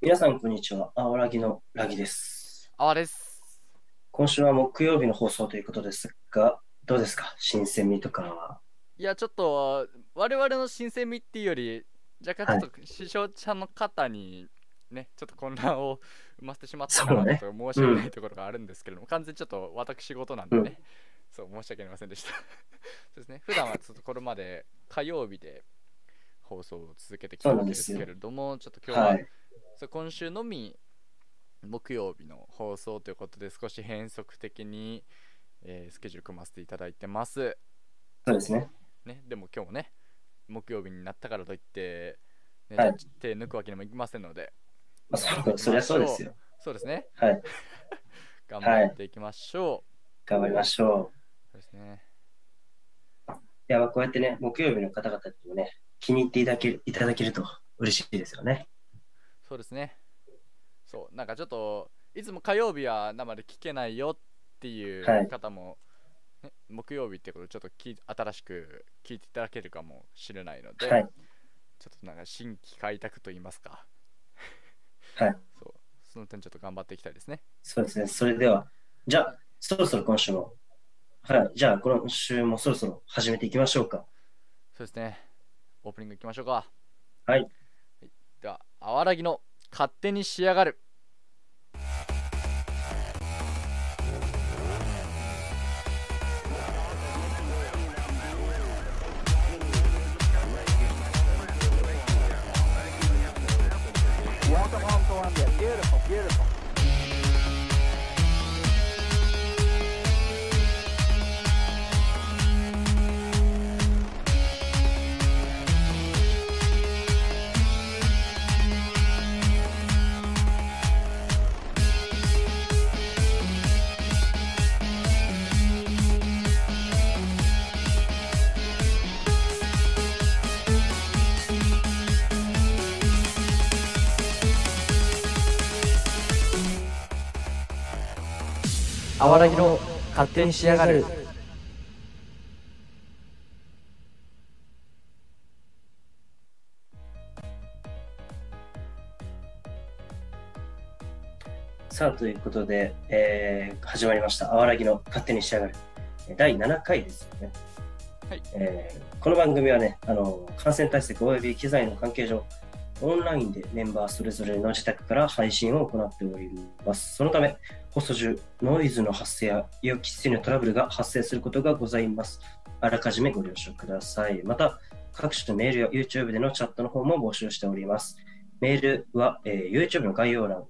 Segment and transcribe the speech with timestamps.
[0.00, 0.92] 皆さん、こんにちは。
[0.94, 2.70] あわらぎのラギです。
[2.76, 3.42] あわです。
[4.12, 7.34] 今週は木曜日の放送ということですが、どうですか？
[7.38, 8.60] 新鮮味とかは。
[8.96, 11.84] いや、ちょっと、我々の新鮮味っていうより、
[12.24, 14.46] 若干ちょっと視聴者の方に、
[14.92, 15.98] ね、ちょっと混乱を
[16.38, 20.80] 生ませてしまったかそうね申し訳ないところがあるんですけれども、完全にちょっと私事なんでね、
[21.32, 22.30] そう、申し訳ありませんでした。
[22.30, 22.36] そ
[23.16, 25.64] うですね、普段はちょっとこれまで火曜日で
[26.42, 29.28] 放送を続けてきたわけですけれども、ちょっと今日は、はい。
[29.78, 30.74] そう今週のみ
[31.62, 35.04] 木曜日の放送ということで少し変則的に、
[35.62, 37.56] えースケジュール組ませていただいてます。
[38.26, 38.68] そうですね。
[39.04, 39.92] ね、でも今日もね、
[40.48, 42.18] 木曜日になったからといって、
[42.70, 44.52] ねはい手抜くわけにもいきませんので、
[45.10, 46.34] まあ、そそりゃそうですよ。
[46.58, 47.42] そうですね、はい。
[48.50, 49.84] 頑張っていきましょ
[50.26, 51.18] 頑張りましょう。
[51.52, 52.02] そうですね。
[53.28, 53.32] う。
[53.32, 53.36] い
[53.68, 55.70] や、まあこうやってね、木曜日の方々にもね、
[56.00, 57.44] 気に入っていただけるいただけると
[57.78, 58.66] 嬉しいですよね。
[59.48, 59.96] そうですね。
[60.86, 64.18] そう、なんかちょっと、いつも火曜日は生で聞けないよっ
[64.60, 65.78] ていはいう方も、
[66.42, 67.70] ね木曜日ってことでちょっと
[68.22, 71.08] 新しく聞いていただけるかもしれないので、はい。
[71.78, 73.86] ちょっとなんか新規開拓といいますか、
[75.14, 75.36] はい。
[75.58, 77.42] そう、その点ちょっと頑張っていきたいですね。
[77.62, 78.06] そうですね。
[78.06, 78.70] それでは、
[79.06, 80.54] じゃあ、そろそろ今週も、
[81.22, 81.52] はい。
[81.56, 84.06] じゃあ、今週もそろそろ始めていきましょうか。
[84.74, 85.18] そうですね。
[85.84, 86.70] オープニングいきましょうか。
[87.26, 87.48] はい。
[88.80, 89.40] あわらぎの
[89.72, 90.78] 勝手に仕上がる。
[139.20, 139.78] あわらぎの
[140.10, 141.04] 勝手に仕上がる
[151.90, 154.52] さあ、ということで、えー始まりました。
[154.52, 155.74] あわらぎの勝手に仕上がる。
[156.28, 157.50] えー第7回ですよね。
[158.30, 162.44] はいえーこの番組はね、あの、感染対策及び機材の関係上、
[163.00, 166.50] オンラインでメンバーそれぞれの自宅から配信を行っており
[166.84, 167.16] ます。
[167.16, 167.56] そのため、
[167.90, 172.40] 放送中、ノイズの発生や予期せぬトラブルが発生することがございます。
[172.80, 174.42] あらかじめご了承ください。
[174.42, 174.78] また、
[175.12, 178.16] 各種メールや YouTube でのチャットの方も募集しております。
[178.60, 180.64] メールは、えー YouTube の概要欄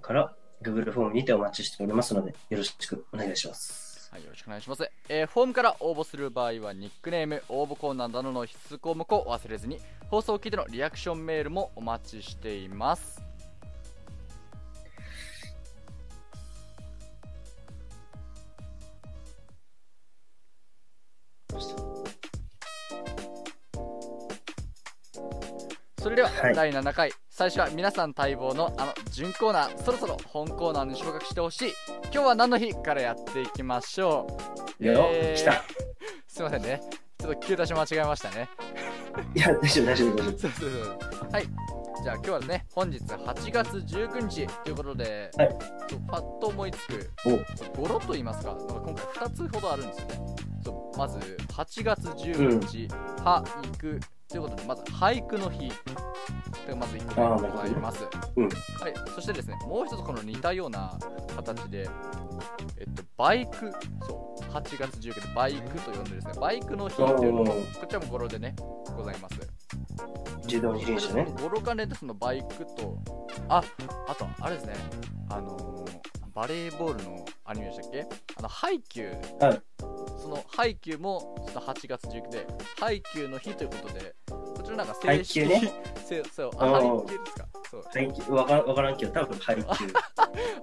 [0.00, 4.10] から Google フォームにてお待ちしておりますので、よろしくお願いします。
[4.12, 4.88] はい、よろしくお願いします。
[5.08, 9.80] えーフォームから応募する場合は、ニックネーム、応募コーナーなどの必須項目を忘れずに、
[10.14, 13.20] 放送を聞いてのリアクションメールもお待ちしています。
[25.98, 26.54] それでは、はい。
[26.54, 27.10] 第7回。
[27.28, 31.72] 最初は皆さん待望のあの準コーナーそろそろ本コーナーに昇格してほしい。
[32.04, 34.28] 今日は何の日からやっていきましょ
[34.78, 34.84] う？
[34.84, 35.64] よ、えー来た。
[36.28, 36.80] すいませんね。
[37.18, 38.48] ちょっと急出し間違えましたね
[39.34, 40.38] いや、大丈夫、大丈夫、大丈夫。
[40.38, 41.30] そうそうそう。
[41.30, 41.46] はい。
[42.02, 45.56] じゃあ今日はね本日8月19日ということで、はい。
[45.88, 47.80] そうパッと思いつくお。
[47.80, 48.54] 語呂と言いますか？
[48.54, 50.20] なんか今回2つほどあるんですよね。
[50.62, 52.88] そうまず8月19日、
[53.22, 55.72] 俳句ということでまず俳句の日。
[56.66, 58.04] でまず1個目ございます、
[58.36, 58.48] うん。
[58.48, 58.48] は
[58.88, 60.98] い、そしてですねもう一つこの似たような
[61.36, 61.86] 形で
[62.78, 63.72] えっとバイク。
[64.06, 64.24] そう。
[64.54, 68.54] 8月19日バイクと呼んでですねバイクの日というのもこちらも語呂でね
[68.94, 69.40] ございます。
[70.46, 71.26] 自動車ね。
[71.40, 72.98] 語呂関連でそのバイクと
[73.48, 73.62] あ
[74.08, 74.74] あとあれですね。
[75.30, 75.74] あのー
[76.34, 78.06] バレーボールのアニメでしたっけ？
[78.36, 79.62] あのハイキュー、はい。
[79.78, 82.44] そのハイキューもその8月19で
[82.80, 84.23] ハイキューの日ということでこ
[84.64, 85.72] ちらなんか正式キューね
[86.04, 87.46] せそうあおーハイキューですか？
[87.70, 89.62] そう配給わからんわからんけど、多分配給。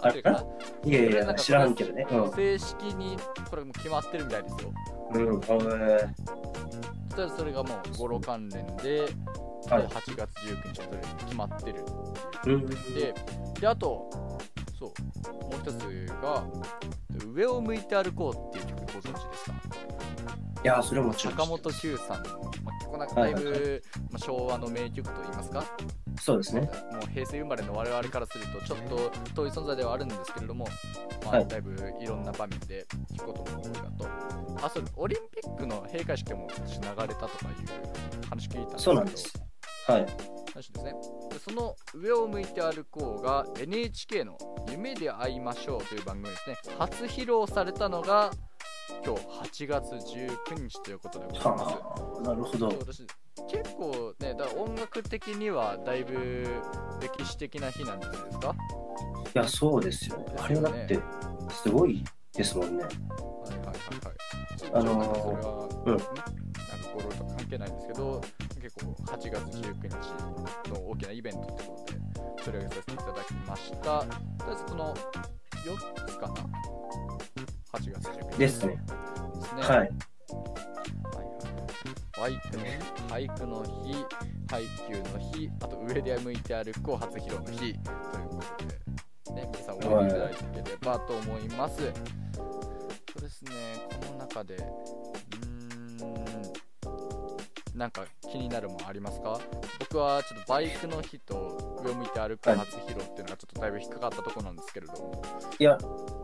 [0.02, 0.46] あっていうか
[0.86, 2.08] いやいや、知らんけどね。
[2.10, 2.32] うん。
[2.32, 3.18] 正式に
[3.50, 4.72] これもう決まってるみたいですよ
[5.14, 6.10] うん、おー
[7.10, 9.02] そしたらそれがもう語呂関連で、
[9.70, 11.84] はいで8月19日それ決まってる
[12.46, 12.66] うん。
[12.66, 13.14] で
[13.60, 14.10] であと
[14.80, 15.84] そうもう一つ
[16.22, 16.44] が
[17.34, 19.54] 「上を向いて歩こう」っていう曲ご存知ですか？
[20.64, 21.14] いや、それはも。
[21.14, 22.51] 坂本九さんの、
[22.98, 25.66] まあ、結構なんかだいぶ、はいはいまあ、昭和の名曲といいますか
[26.20, 26.62] そうですね。
[26.92, 30.68] もう平成生まれの我々からするとちょっと遠い存在ではあるんですけれども、
[31.24, 34.66] まあ、はいだいぶいろんな場面で聞くことも多いかと。
[34.66, 39.34] あ、そうオリンピックの閉会式も私流れたとかいう話聞いたんですけど、そうなんです。
[39.88, 40.06] はい。
[40.54, 40.94] 話ですね。
[41.32, 44.38] でその上を向いて歩こうが NHK の
[44.70, 46.58] 夢で会いましょうという番組ですね。
[46.78, 48.32] 初披露されたのが
[49.06, 49.22] 今日
[49.66, 51.64] 8月19日ということでございます。
[51.64, 52.68] はあ、なるほど。
[52.68, 53.06] 私
[53.50, 56.46] 結構ね、だ音楽的にはだいぶ
[57.02, 58.56] 歴史的な日なんじゃないですか？
[59.34, 60.26] いや、そうですよ。
[60.38, 61.00] あれだって、
[61.64, 62.04] すごい
[62.34, 62.84] ですもんね。
[62.84, 63.74] はいはいはい
[64.06, 64.22] はい。
[64.74, 66.22] あのーそれは、うんね、なんか
[66.94, 68.22] 語呂とか関係ないんですけど、
[68.62, 73.78] 結構8月19日の大きなイベントってことで、取り上げさせていただきました。
[73.78, 76.34] とりあえずその4つかな？
[77.74, 78.76] ?8 月19日ですね。
[78.76, 79.62] ですね。
[79.62, 79.70] はい。
[79.70, 79.90] はいはい
[82.20, 82.70] バイクの日、
[83.08, 84.06] 俳句の日、
[84.48, 87.80] 配給の日、あと上で向いて歩こう初披露の日という
[88.30, 91.78] ことで、ね、皆さん覚えていただければと思います。
[92.32, 92.44] そ
[93.18, 93.52] うですね、
[93.90, 96.06] この中で、うー
[97.76, 99.40] ん、なんか気になるもんありますか？
[99.80, 105.24] 僕はちょっとバイクの日と上を向いて歩く初披露っていうのがちょっとだいぶ引っかかったところなんですけれども、
[105.58, 105.76] いや、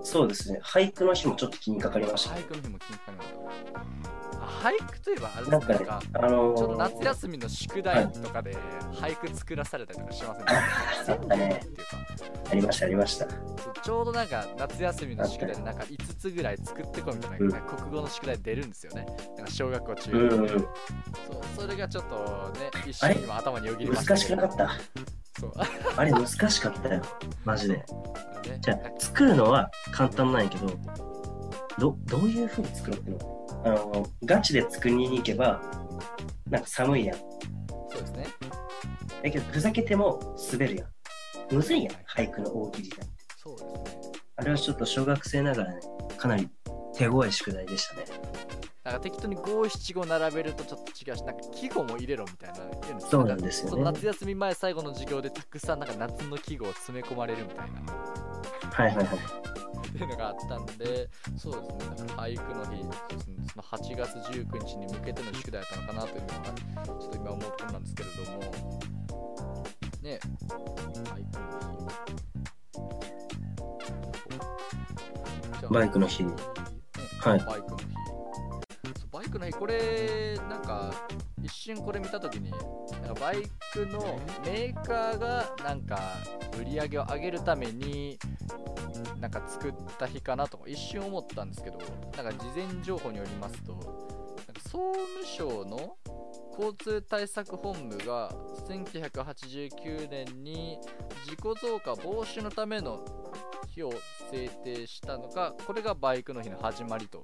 [0.03, 0.59] そうですね。
[0.63, 2.35] 俳句の日もちょっと気にかかりました。
[2.35, 3.79] 俳句の日も気にかかりました。
[3.79, 8.55] あ俳句といえばあれですね、なんか、あのちょっとー、夏休みの宿題とかで
[8.93, 11.61] 俳句作らされたりとかしませんでしたあったね
[12.49, 13.27] ありました、ありました。
[13.83, 19.05] ちょうどなんか夏休みの宿題でなんか5つぐらい作ってこいみたいな、国語の宿題出るんですよね。
[19.37, 20.67] なんか小学校中うんうんそう
[21.57, 22.15] それがちょっと
[22.59, 24.69] ね、一瞬今頭によぎりました難しくなかった。
[25.39, 25.51] そう。
[25.97, 27.01] あれ難しかったよ。
[27.43, 27.85] マジで。
[28.49, 30.67] ねじゃあ、作るのは簡単なんやけど、
[31.79, 33.61] ど、どういう風に作ろうっていうの？
[33.65, 35.61] あの、ガチで作りに行けば、
[36.49, 37.17] なんか寒いやん。
[37.17, 38.27] そうですね。
[39.23, 41.55] だけど、ふざけても滑るやん。
[41.55, 43.15] むずいやん、俳句の大喜利だって。
[43.37, 44.11] そうですね。
[44.35, 45.79] あれはちょっと小学生ながらね、
[46.17, 46.49] かなり
[46.95, 48.05] 手強い宿題でしたね。
[48.87, 52.55] なんか適当に五七五並べるとちょっと違うし、なんか季語も入れろみたいな
[53.01, 53.83] そうなんですよね。
[53.83, 57.81] 夏休み前最後の授業でたくさんなんか夏の季語を詰め込まれるみたいな。
[58.71, 59.07] はいはいはい。
[59.07, 62.81] っていうのがあったんで、そうですね、だから俳句の日、
[63.51, 68.39] その8月19日に向けての宿題だったのかなというのは、ちょっと今思うところなんですけれども、
[70.01, 70.55] ね、俳
[71.25, 71.49] 句
[75.59, 75.73] の日。
[75.73, 76.33] バイクの日ね。
[77.19, 77.39] はい。
[77.39, 77.96] バイクの日。
[79.17, 80.93] バイクの日、これ、なんか、
[81.41, 83.41] 一瞬これ見たときに、なんかバイ
[83.73, 85.99] クのメーカーがなんか
[86.61, 88.19] 売り上げを上げるために
[89.19, 91.79] なんか作った日かなと一瞬思ったんですけど
[92.15, 93.89] なんか事前情報によりますとなんか
[94.69, 95.95] 総務省の
[96.51, 98.31] 交通対策本部が
[98.67, 100.77] 1989年に
[101.27, 103.03] 事故増加防止のための
[103.73, 103.91] 日を
[104.31, 107.23] 制定したのがこれがバイクの日の始まりと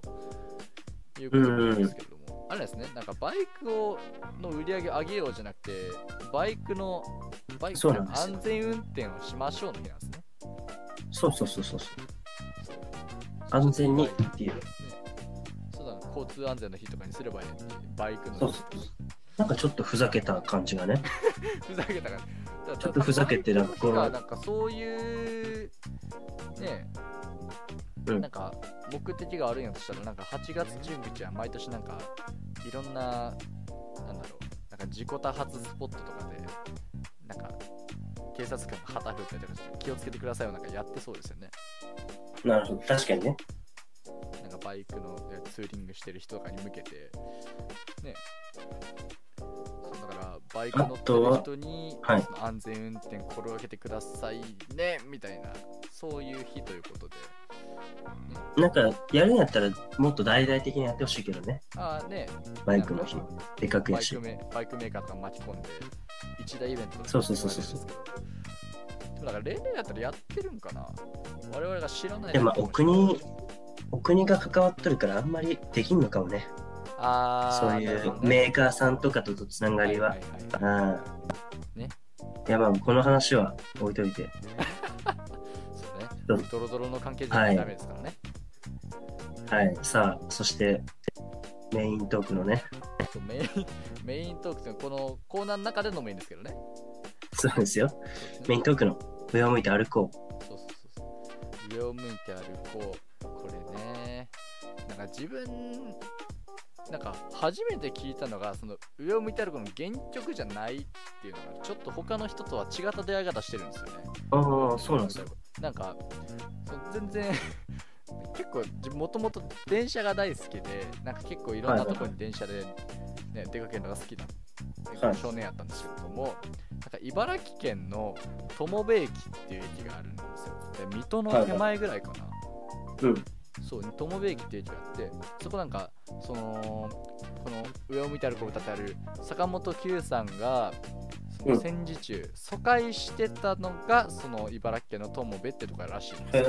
[1.23, 3.97] いうことなんですけれども、あれですねなんかバイクを
[4.41, 5.71] の売り上げを上げようじゃなくて
[6.31, 7.03] バイクの
[7.59, 10.23] バイクの安全運転をしましょうの日なんですね。
[11.11, 11.79] そうそうそうそう。
[11.79, 11.89] そう。
[13.51, 14.07] 安全に。
[14.07, 14.55] っていう。
[14.55, 14.61] ね。
[15.75, 17.61] そうだな交通安全の日とかにすればいいのに
[17.95, 18.39] バイクの。
[18.39, 18.63] そうそう
[19.37, 21.01] なんかちょっとふざけた感じがね。
[21.65, 22.17] ふざけたか
[22.67, 24.09] らちょっとふざけてなんか。
[24.09, 25.71] なんかそういう
[26.59, 26.87] ね
[28.07, 28.53] うんなんか
[28.91, 31.97] 目的が悪いんやとしたらなんか8月19日は毎年なんか
[32.67, 33.01] いろんな
[34.05, 36.37] なんだろうなんか自己多発スポットとかで
[37.27, 37.49] なんか
[38.35, 41.49] 警察官が旗振ったりとかして気をつけてくださいをなんかやってそうですよね
[42.43, 42.81] なるほど。
[42.81, 43.37] 確かにね。
[44.41, 47.11] なんかバイクのえツーリングしてる人とかに向けて、
[48.03, 48.13] ね。
[49.37, 54.41] だから、バイク乗ってる人に、はい安全運転心がけてください
[54.75, 55.53] ね、みたいな、
[55.91, 57.15] そういう日ということで。
[58.57, 58.81] なんか、
[59.11, 61.61] やるんやったらもっと大々的にやってほしいけどね。
[61.75, 62.27] ああね、
[62.65, 63.17] バイクの日。
[63.59, 64.27] でかくやしバイク。
[64.27, 65.69] メバイクメーカーとか巻き込んで、
[66.39, 68.23] 一大イベントそうそうそうそうやってもらえる
[69.23, 70.87] んから、例年やったらやってるんかな
[71.53, 73.19] 我々が知らないお国
[73.91, 76.47] お国が関わっとるからあんまりできんのかもね。
[76.97, 80.15] あーそういうメーカーさんとかとつながりは。
[80.15, 81.03] いいいああ。
[81.75, 81.89] ね。
[82.47, 84.29] いやまあこの話は置いといて。
[86.37, 88.13] ドロドロの関係じゃないとダメですからね。
[89.49, 89.77] はい。
[89.81, 90.81] さあ、そして
[91.73, 92.63] メイントークのね。
[93.27, 93.65] メイン
[94.03, 96.55] メイントークってこのコーナーの中でのもいいんですけどね。
[97.33, 97.87] そうですよ。
[98.47, 98.97] メイントークの
[99.31, 100.43] 上を向いて歩こう。
[100.43, 101.05] そうそうそう
[101.69, 101.77] そう。
[101.77, 103.23] 上を向いて歩こう。
[103.23, 104.29] これね。
[104.89, 105.45] なんか自分
[106.93, 110.85] なんか初めて聞いたのがその上を向いてあるこの原曲じゃないっ
[111.23, 113.91] ていうのがちょっと他の人とは違った出会い方してるんですよね。
[114.29, 115.25] ああ、そうなんですよ。
[115.59, 115.95] なんか
[116.91, 117.33] 全然
[118.37, 122.63] 結構もともと電車が大好きでなんか結構いろんなところに電車で、
[123.33, 124.25] ね出かけるのが好きな
[125.01, 125.15] はい。
[125.15, 128.13] 少年やったんですけれども、なんか茨城県の
[128.55, 129.11] 友部駅っ
[129.47, 130.87] ていう駅があるんですよ。
[130.91, 132.27] で水戸の手前ぐらいかな、
[133.01, 133.25] うん。
[133.61, 135.91] そう友部駅っていう駅があってそこなんか
[136.21, 136.89] その
[137.43, 140.73] この上を向いてある子を歌ってある坂本九さんが
[141.43, 146.41] その戦時中、疎開してたのがその茨城県の友部ってとこらしいんで。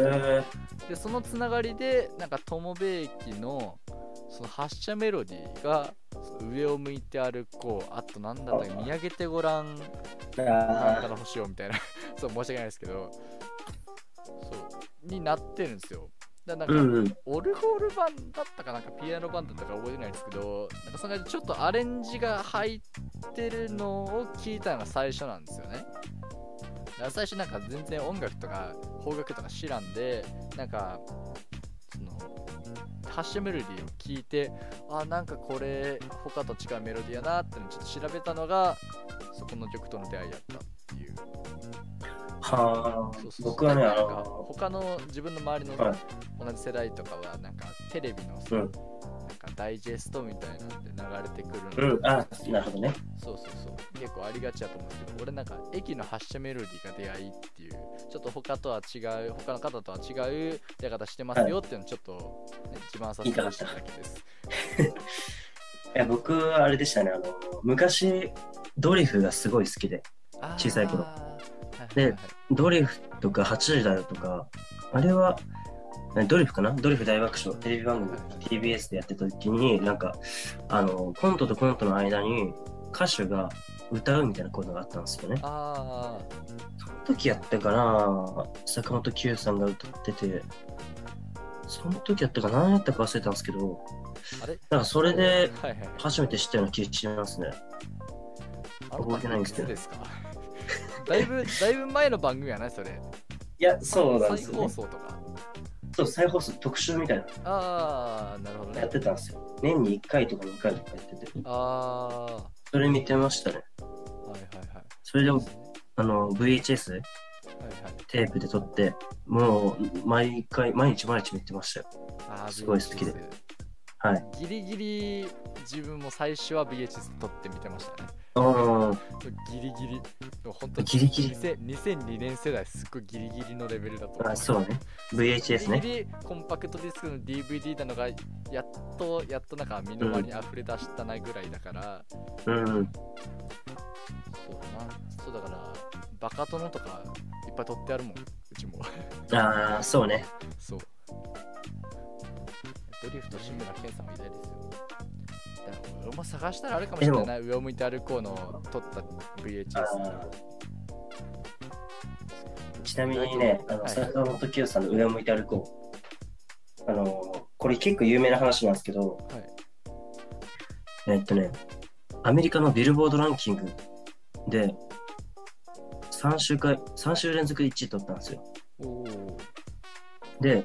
[0.89, 3.81] でそのつながりでなんか友部駅の
[4.29, 5.95] その発車メロディーが
[6.41, 7.93] 上を向いて歩こう。
[7.93, 9.77] あとなんだったっけ見上げてごらん
[10.37, 11.75] 真ん中あの星をみたいな。
[12.17, 13.11] そう申し訳ないですけど。
[13.13, 15.07] そう。
[15.07, 16.11] になってるんですよ
[16.47, 16.57] だ。
[16.57, 17.17] なんか、うんうん。
[17.27, 25.85] オルゴール版だったかなんかピアノ版だったか覚えてないですけどなんかその間ちょっとアレンジが入ってるのを聞いたのが最初なんですよね
[27.11, 30.25] 最初なんか全然音楽とか邦楽とか知らんで
[30.57, 31.01] なんか
[31.93, 32.13] その
[33.09, 34.53] ハッシュメロディーを聞いて
[34.91, 38.77] あなんかこれ他と違うメロディーやなってのをちょっと調べたのが
[39.33, 41.15] そこの曲との出会いやったっていう
[42.45, 43.51] はあそうそう。
[43.51, 45.99] 僕はね、あなんかの、他の自分の周りのはい。
[46.39, 48.73] 同じ世代とかはなんかテレビのさ、うん
[49.25, 52.07] なんかダイジェストみたいなんで流れてくるの、うん。
[52.07, 52.95] あ、なるほどね。
[53.17, 57.73] そうそうそう結構ありがちだと思うんですけど俺なんか駅の発車メロディーが出会いっていう
[58.11, 64.25] ちょっと他とは違う他の方とは違う出方してますよっていうのをちょっと、ね、自慢させてほしいだけです
[65.95, 67.13] いや、僕はあれでしたね。
[67.13, 67.25] あの、
[67.63, 68.33] 昔、
[68.77, 70.03] ドリフがすごい好きで、
[70.59, 71.07] 小さい頃
[71.95, 72.03] あーはいはい。
[72.03, 72.17] ではい
[72.51, 74.47] ドリフとか8時だよとか、
[74.93, 75.39] あれは、
[76.17, 76.73] えドリフかな？
[76.73, 80.15] ドリフ大爆笑、テレビ番組 TBS でやってた時に、なんか、
[80.69, 82.53] あの、コントとコントの間に
[82.93, 83.49] 歌手が
[83.91, 85.41] 歌うみたいなコーナーがあったんですよね。
[85.43, 86.19] あ
[86.79, 88.47] その時やったかな。
[88.67, 90.43] 坂本九さんが歌ってて、
[91.67, 94.59] その時やったか何やったか忘れたんですけど、ーあれ？
[94.71, 95.51] なんかそれで
[95.99, 97.49] 初めて知ったような気がしますね。
[98.91, 99.69] 覚えてないんですけど。
[99.69, 99.97] ですか
[101.07, 102.91] だいぶだいぶ前の番組やないそれ。
[103.59, 104.59] いや、そうなんで再すよ、ね。
[104.63, 105.21] 放送とか。
[105.97, 107.25] そう、再放送特集みたいな。
[107.45, 109.57] ああなるほどのやねってたんですよ。
[109.63, 113.63] 年に1回とか2回とかやってて、ああはそれ見てましたね。
[113.79, 114.85] いはいはい。
[115.03, 117.95] それであの、VHS はいはい。
[118.09, 118.95] テープで撮って、
[119.27, 121.87] もう毎回、毎日毎日見てましたよ。
[122.29, 123.13] あーすごい好きで。
[123.13, 123.45] VHS
[123.99, 124.25] はい。
[124.41, 125.29] ギリギリ
[125.61, 130.01] 自分も最初は VHS 撮って見てましたねギリギリ。
[130.45, 131.37] 本当ギリギリ。
[131.37, 134.19] 2000 2002年世代すっごいギリギリのレベルだと。
[134.19, 134.81] 思あそうね。
[135.13, 135.81] VHS ね。
[135.81, 138.15] ギリギリコンパクトディスクの DVD なのがや
[138.63, 138.67] っ
[138.99, 142.05] とやっとなんか身の回りに溢れ出したなぐらいだから、
[142.47, 142.55] うん。
[142.57, 142.67] うん。
[142.67, 142.89] そうだな。
[145.25, 145.73] そうだから
[146.19, 147.05] バカ殿とか
[147.47, 148.81] いっぱい撮ってあるもんうちも。
[149.33, 150.25] ああ、そうね。
[150.59, 150.81] そう。
[153.01, 154.55] ドリフト志村けんさんも偉大ですよ
[156.07, 157.39] 俺も探したらあるかもしれないな。
[157.39, 159.01] 上を向いて歩こうの撮った
[159.43, 160.29] VHS あ
[162.85, 165.81] ちなみにね、あの、はい坂本九さんの上を向いて歩こ
[166.87, 166.91] う。
[166.91, 171.13] あの、これ結構有名な話なんですけど、はい。
[171.13, 171.51] えっとね、
[172.23, 173.65] アメリカのビルボードランキング
[174.49, 174.75] で、
[176.11, 178.45] 3週間、3週連続で1位取ったんですよ。
[180.41, 180.65] で、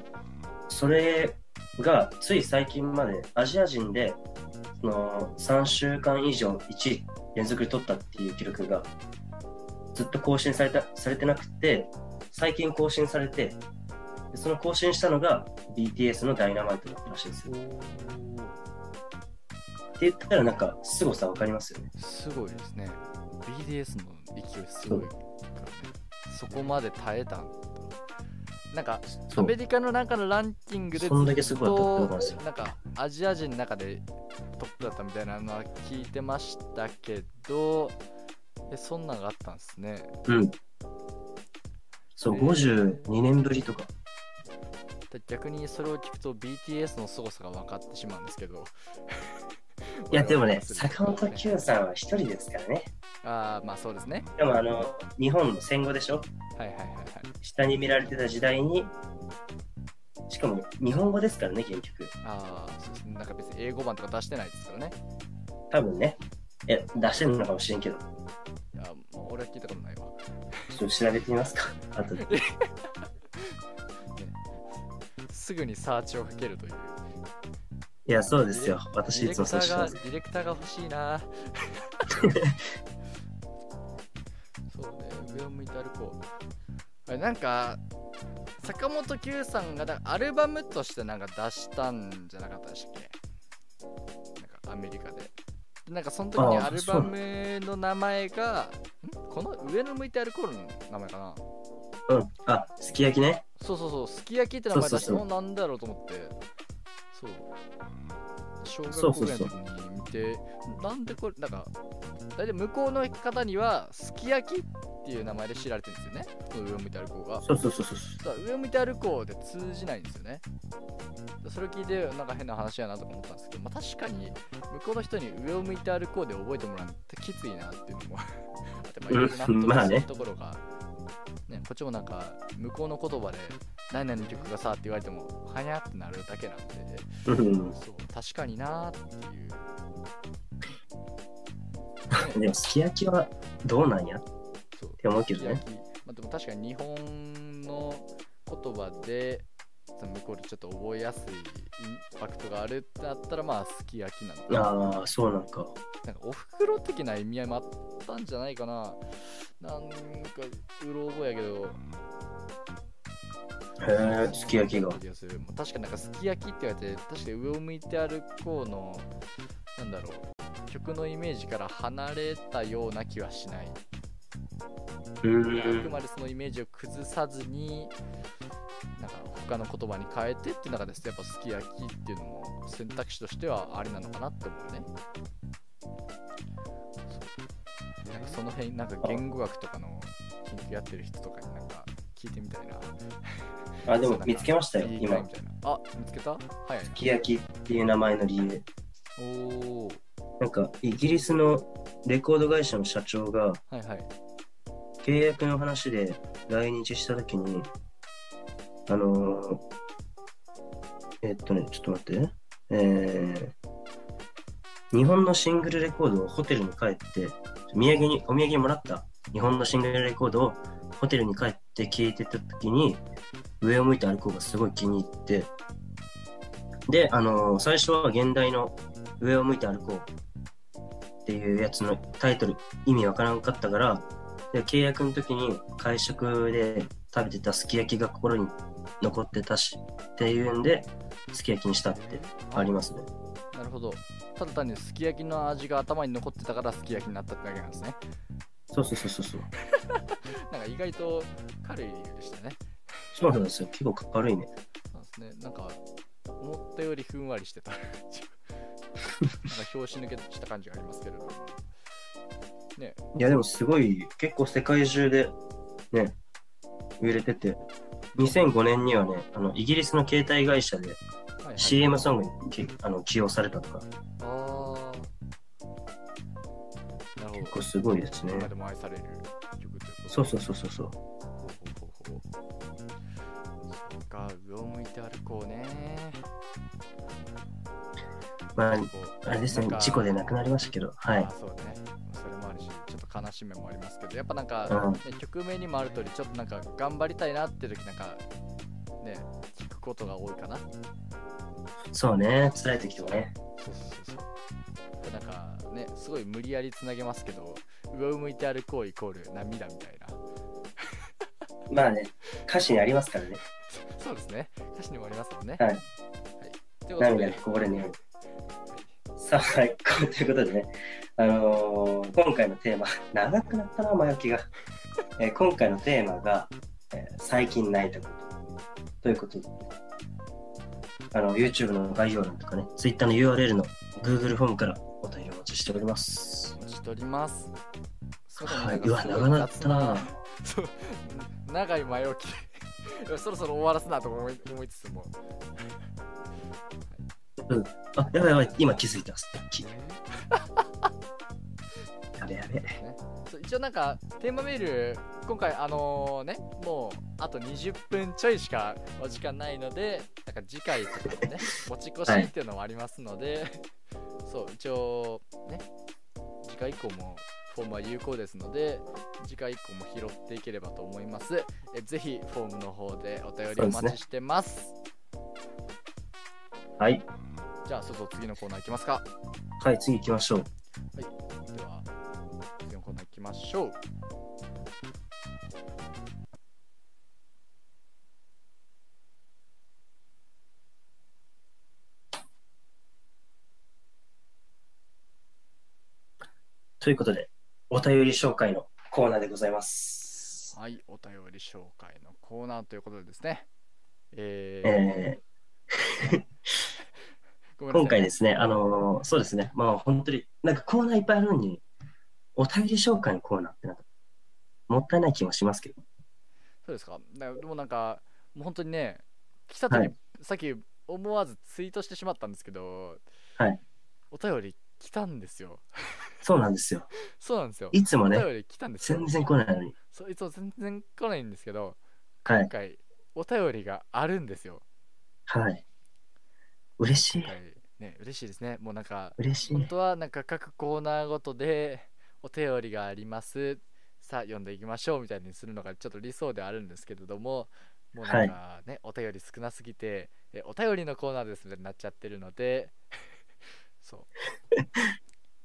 [0.68, 1.34] それ
[1.80, 4.39] がつい最近までアジア人でそ
[4.82, 7.06] の3週間以上1位
[7.36, 8.82] 連続で取ったっていう記録が
[9.94, 11.86] ずっと更新されたされてなくて
[12.32, 15.44] 最近更新されてでその更新したのが
[15.76, 17.54] BTS のダイナマイトだったらしいんですよ。
[17.54, 17.56] っ
[20.00, 21.90] て言ったらなんか凄さわかりますよね。
[21.96, 22.88] すごいですね
[23.68, 25.20] BDS の勢いすごいからね
[26.38, 27.44] そこまで耐えた
[28.74, 29.00] なんか
[29.36, 34.02] アメリカの中のランキングでそんだけすごかったってことなんですよなんかアジア人の中で
[34.58, 37.90] トップだったみたいなのは聞いてましたけど
[38.72, 40.02] えそんなんがあったんですね。
[40.26, 40.50] うん。
[42.14, 43.02] そう、へー。
[43.02, 43.84] 52年ぶりとか。
[45.10, 48.64] で逆にそれを聞くと BTS の凄さが分かってしまうんですけど
[50.10, 52.84] いや、でもね、坂本九さんは一人ですからね。
[53.22, 56.22] ああまあそうですねでもあの、日本の戦後でしょ？
[56.56, 57.06] はいはいはいはい
[57.42, 58.84] 下に見られてた時代に、
[60.28, 62.08] しかも日本語ですからね、原曲。
[62.24, 64.90] ああそうですねなんか別に英語版とか出してないですからね
[65.70, 66.16] 多分ね。
[66.68, 67.96] いや、出してるのかもしれんけど、
[68.74, 70.06] いやもう俺は聞いたことないわ
[70.70, 71.64] ちょっと調べてみますか。
[72.00, 72.26] 後で。
[75.32, 76.72] すぐにサーチをかけるという
[78.10, 78.80] いいや、そうですよ。
[78.86, 79.94] デ私いつもそうしてます。
[79.94, 81.20] ディレクターが欲しいな。
[84.74, 86.20] そうね、上を向いて歩こう。
[87.08, 87.76] あれなんか、
[88.64, 93.08] 坂本九さんがだアルバムとしてなんか出したんじゃなかったでしたっけ？
[94.40, 95.22] なんかアメリカで。
[95.86, 98.68] でなんかその時にアルバムの名前が、
[99.06, 99.10] ん？
[99.30, 101.32] この上の向いて歩こうの名前かな？
[102.16, 102.32] うん。
[102.46, 103.44] あ、すき焼きね。
[103.62, 106.28] そうそうそう、すき焼きって名前出しなんだろうと思って、
[107.20, 107.30] そう。
[108.64, 110.38] 小学校ぐらいの時に見て、
[110.82, 111.66] なんでこれ、なんか、
[112.36, 114.64] 大体向こうの方には、すき焼きっ
[115.04, 117.42] ていう名前で知られてるんですよね、この上を向いて歩こうが。
[117.42, 118.44] そうそうそうそう。
[118.46, 120.40] 上を向いて歩こうで通じないんですよね。
[121.48, 124.30] それを聞いて、なんか変な話やなとか思ったんですけど、まあ、確かに、
[124.74, 128.22] 向こうの人に上を向いて歩こうで覚えてもらってきついなっていうのも あ
[128.88, 130.56] って、まあ、いろいろ納うんまあね得するところが、
[131.50, 133.38] ね、こっちもなんか、向こうの言葉で、
[133.92, 136.64] 何々の曲がさって言われても、はやってなるだけなんで、
[137.26, 137.72] うん。
[137.74, 138.98] そう、確かになーって
[139.36, 139.46] い
[142.36, 142.38] う。
[142.40, 143.28] でも、すき焼きは
[143.66, 144.16] どうなんや？
[144.16, 144.22] っ
[144.96, 145.60] て思うけどね。
[146.06, 147.94] まあ、でも確かに日本の
[148.46, 149.44] 言葉で
[150.00, 154.60] 向こうでちょっと覚えやすいインパクトがあるってなったらまあすき焼きなのかな
[154.98, 155.66] ああ、そうなんか。
[156.04, 157.62] なんかお袋的な意味合いもあっ
[158.06, 158.92] たんじゃないかな
[159.60, 159.96] なんか
[160.86, 161.70] うろ覚えやけど
[163.82, 164.90] へえ、すき焼きが。
[165.56, 169.00] 確かなんかすき焼きって言われて確かに上を向いて歩こうの
[169.78, 173.66] なんだろう曲のイメージから離れたような気はしない
[175.24, 175.90] うあく。
[175.90, 177.88] までそのイメージを崩さずに
[179.00, 179.16] なんか
[179.48, 184.82] 他の言葉に変えてっていう中ですとやっぱすき焼きっていうのも選択肢としてはありなのかなって思うね
[188.40, 190.00] その辺なんか言語学とかの
[190.46, 191.84] 研究やってる人とかになんか
[192.18, 193.94] 聞いてみたいな。
[193.94, 195.16] あ、でも見つけましたよ、今。
[195.64, 196.38] あ見つけた？
[196.66, 196.84] 早い。
[196.84, 198.44] すき焼きっていう名前の理由。
[198.46, 198.54] な
[199.20, 199.22] お
[199.86, 199.88] お
[200.40, 201.62] なんか、イギリスの
[202.06, 204.08] レコード会社の社長が、はいはい。
[205.04, 206.14] 契約の話で
[206.48, 207.62] 来日したときに、
[208.88, 209.58] あのー
[211.22, 212.30] えっとね、ちょっと待って。
[212.70, 217.28] えー、日本のシングルレコードをホテルに帰って、
[217.74, 220.52] 土産に、お土産にもらった日本のシングルレコードを
[221.00, 222.96] ホテルに帰って聴いてたときに、
[223.60, 225.44] 上を向いて歩こうがすごい気に入って、
[226.88, 228.74] で、あのー最初は現代の
[229.20, 230.10] 上を向いて歩こう
[231.22, 232.56] っていうやつのタイトル、
[232.86, 234.02] 意味わからんかったから、
[234.52, 238.48] で契約の時に会食で食べてたすき焼きが心に
[239.02, 239.78] 残ってたし
[240.12, 240.82] っていうんで、
[241.32, 242.20] すき焼きにしたって
[242.54, 243.02] ありますね。
[243.56, 243.92] なるほど
[244.40, 247.94] ただ単にすき焼きの味が頭に残ってたからすき焼きになったってだけなんですね
[248.72, 249.40] そうそうそうそうそう。
[250.50, 251.22] なんか意外と
[251.62, 252.56] 軽い理由でしたね。
[253.14, 253.68] そうなんですよ。
[253.68, 254.46] 結構軽いね。
[254.92, 255.42] そうですね。
[255.42, 255.68] なんか、
[256.26, 257.72] 思ったよりふんわりしてた。
[257.72, 257.86] なんか
[259.72, 261.30] 拍子抜けした感じがありますけれども。
[262.78, 265.28] ね、いやでもすごい、結構世界中で
[265.92, 266.14] ね、
[267.02, 267.56] 売れてて、
[268.16, 270.96] 2005年にはね、あのイギリスの携帯会社で
[271.60, 273.80] CM ソングにきあの起用されたとか、
[274.22, 274.76] あー
[277.20, 277.40] なるほど。
[277.40, 278.32] 結構すごいですね。
[278.32, 279.02] 今でも愛される
[279.60, 280.02] 曲ということ？
[280.02, 280.86] でそうそうそうそうそう。
[280.86, 282.80] ほうほうほうほう
[283.92, 285.66] そうか、上を向いて歩こうね。
[288.56, 288.76] まあ、
[289.26, 291.30] あれですね事故で亡くなりましたけど、はいあ。
[291.30, 291.74] そうね。
[292.12, 298.16] それもあるし、ちょっと悲しみもありますけど、やっぱなんか、うんね曲名にもある通り、ちょっとなんか頑張りたいなって時なんか、
[299.04, 299.18] ね、
[299.56, 300.58] 聞くことが多いかな。
[301.92, 303.32] そうね、辛い時とかね。
[303.58, 303.80] そうそ
[304.12, 305.12] うそう。
[305.12, 307.54] なんかね、すごい無理やりつなげますけど、
[307.98, 310.06] 上を向いて歩こうイコール涙みたいな。
[311.72, 312.02] まあね、
[312.48, 313.36] 歌詞にありますからね。
[313.98, 314.50] そうですね。
[314.74, 315.56] 歌詞にもありますもんね。
[315.58, 315.78] はい。
[316.86, 317.94] ということで涙が、こぼれるように。
[319.18, 320.72] さあ、はい、ということでね、
[321.16, 324.40] あのー今回のテーマ、長くなったな、前置きが。
[325.18, 326.48] えー今回のテーマが、
[326.94, 329.00] えー最近泣いたこと。
[329.02, 329.48] ということで、
[331.12, 333.64] あの、YouTube の概要欄とかね、Twitter の URL の
[334.02, 336.54] Google フォームからお便りお待ちしております。
[336.56, 337.50] お待ちしております。
[338.44, 339.96] はい、うわ、長なったな。
[341.52, 342.30] 長い前置き
[343.18, 345.04] そろそろ終わらすなと思い思いつつも
[347.96, 349.14] あ、やばいやばい、今気づいた。
[349.50, 349.64] き
[352.18, 352.62] やべやべ。
[353.50, 361.36] 一応なんかテーマメール今回あのねもうあと20分ちょいしかお時間ないのでなんか次回とかのね
[361.68, 363.44] 持ち越しっていうのもありますので、
[364.30, 365.58] そう一応ね
[366.44, 367.16] 次回以降も
[367.56, 368.78] フォームは有効ですので
[369.26, 374.72] 次回以降も拾っていければと思いますえぜひフォームの方でお便りお待ちしてます
[376.78, 377.02] はい。
[377.66, 379.02] じゃあ、そろそろ次のコーナーいきますか。
[379.62, 380.44] はい、次行きましょう。
[380.96, 381.10] では、
[381.44, 381.49] 次のコ
[383.02, 383.72] いきましょう。
[396.80, 397.28] ということで、
[397.68, 400.56] お便り紹介のコーナーでございます。
[400.58, 403.46] はい、お便り紹介のコーナーということでですね。
[404.12, 406.24] えーえー
[407.60, 411.62] 今回ですね、あのーそうですね、まあ本当に、なんかコーナーいっぱいあるのに、
[412.40, 413.82] お便り紹介のコーナーってなんか、
[414.68, 415.82] もったいない気もしますけど。
[416.64, 416.98] そうですか。
[417.12, 418.00] でもなんか、
[418.34, 418.98] もう本当にね、
[419.46, 420.54] 来た時、はいさっき
[420.86, 422.98] 思わずツイートしてしまったんですけど、
[423.36, 423.60] はい。
[424.10, 425.60] お便り来たんですよ。
[426.20, 426.86] そうなんですよ。
[427.18, 427.70] そうなんですよ。
[427.72, 429.06] いつもね、お便り来たんですよ全。
[429.06, 429.74] 然来ないのに。
[429.92, 431.76] そういつも全然来ないんですけど、
[432.24, 432.40] はい。
[432.42, 432.78] 今回、
[433.14, 434.62] お便りがあるんですよ。
[435.26, 435.66] はい。
[436.78, 437.24] 嬉しい
[437.78, 438.58] ね、嬉しいですね。
[438.60, 439.66] もうなんか、嬉しい本。
[439.68, 441.89] 当はなんか各コーナーごとで
[442.22, 443.58] お便りがあります。
[444.00, 447.48] さあ読んでいきましょうみたいにするのがちょっと理想ではあるんですけれども
[447.92, 452.70] もうなんかね、お便り少なすぎてえお便りのコーナーですみたいになっちゃってるので
[453.82, 454.06] そ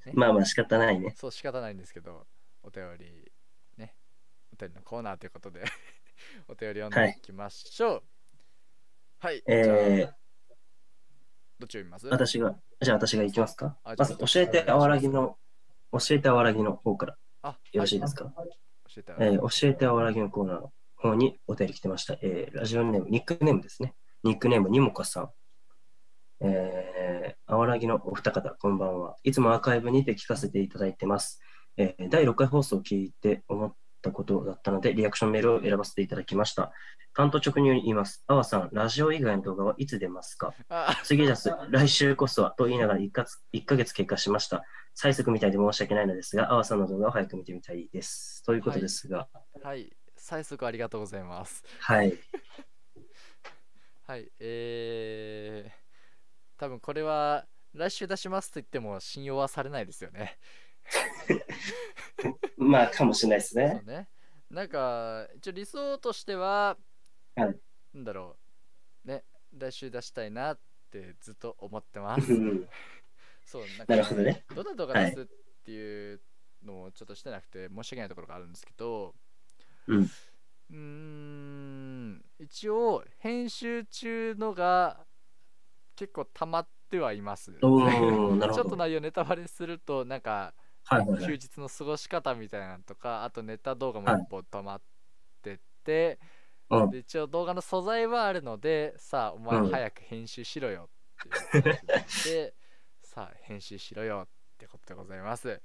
[0.05, 0.11] う。
[0.13, 1.13] まあまあ仕方ないね。
[1.17, 2.27] そう仕方ないんですけど
[2.63, 3.31] お便り
[3.77, 3.95] ね
[4.53, 5.63] お便りのコーナーということで
[6.47, 8.03] お便り読んでいきましょう。
[9.19, 10.13] はい、じゃあえ
[11.57, 12.07] どっち読みます？
[12.07, 13.77] ー、私が、じゃあ私が行きますか。
[13.83, 15.37] あまず、教えてあわらぎの、
[15.91, 18.25] 教えてあわらぎの方からあよろしいですか？
[18.25, 18.49] はい
[18.93, 22.17] 教えてえー教えてあわらぎのコーナーの方にお便り来てました。
[22.21, 23.95] えーラジオネーム、ニックネームですね。
[24.23, 25.29] ニックネーム、にもかさん。
[26.41, 29.15] えー、あわらぎのお二方、こんばんは。
[29.23, 31.39] いつもアーカイブにて聞かせていただいてます。
[31.77, 33.73] えー第6回放送を聞いて思っ
[34.05, 36.71] たことだったので、リアクションメールを選ばせていただきました。
[37.13, 38.23] 関東直入に言います。
[38.27, 40.53] あわさん、ラジオ以外の動画はいつ出ますか？
[40.69, 41.51] あ次です。
[41.69, 44.63] 来週こそはと言いながら1か1ヶ月経過しました。
[44.93, 48.43] 最速みたいで申し訳ないのですが、あわさんの動画を早く見てみたいです。
[48.45, 49.27] ということですが、
[49.63, 52.17] はい最速ありがとうございますはい。
[54.07, 60.39] はい、えー、多分これは来週出しますと言っても信用はされないですよね。
[62.57, 63.81] まあ、かもしれないですそうね。
[63.85, 64.09] ね。
[64.49, 66.77] なんか、一応理想としては、
[67.35, 67.59] はい
[67.93, 68.37] なんだろ
[69.05, 70.59] う、ね、来週出したいなっ
[70.91, 72.33] てずっと思ってます。
[72.33, 72.69] うん
[73.45, 74.43] そう、なんか、なるほどね。
[74.53, 75.25] どんな動画出すっ
[75.63, 76.21] ていう
[76.63, 79.15] のをちょっとしてなくて申し訳ないところがあるんですけど、
[79.87, 80.09] うん
[80.71, 85.05] うーん一応編集中のが
[85.95, 87.53] 結構溜まってはいます。
[87.61, 88.75] ちょっと。
[88.75, 90.53] 内容ネタバレするとなんか。
[90.89, 94.21] 休日の過ごし方みたいなのとかあとネタ動画もはい。
[94.21, 94.81] 一本溜まっ
[95.41, 96.19] てって、
[96.69, 96.89] うん。
[96.91, 99.69] で一応動画の素材はあるのでさあお前うん。
[99.71, 100.89] 早く編集しろよ
[101.23, 102.53] っていう話になって
[103.01, 105.61] さあ編集しろよってことでございます。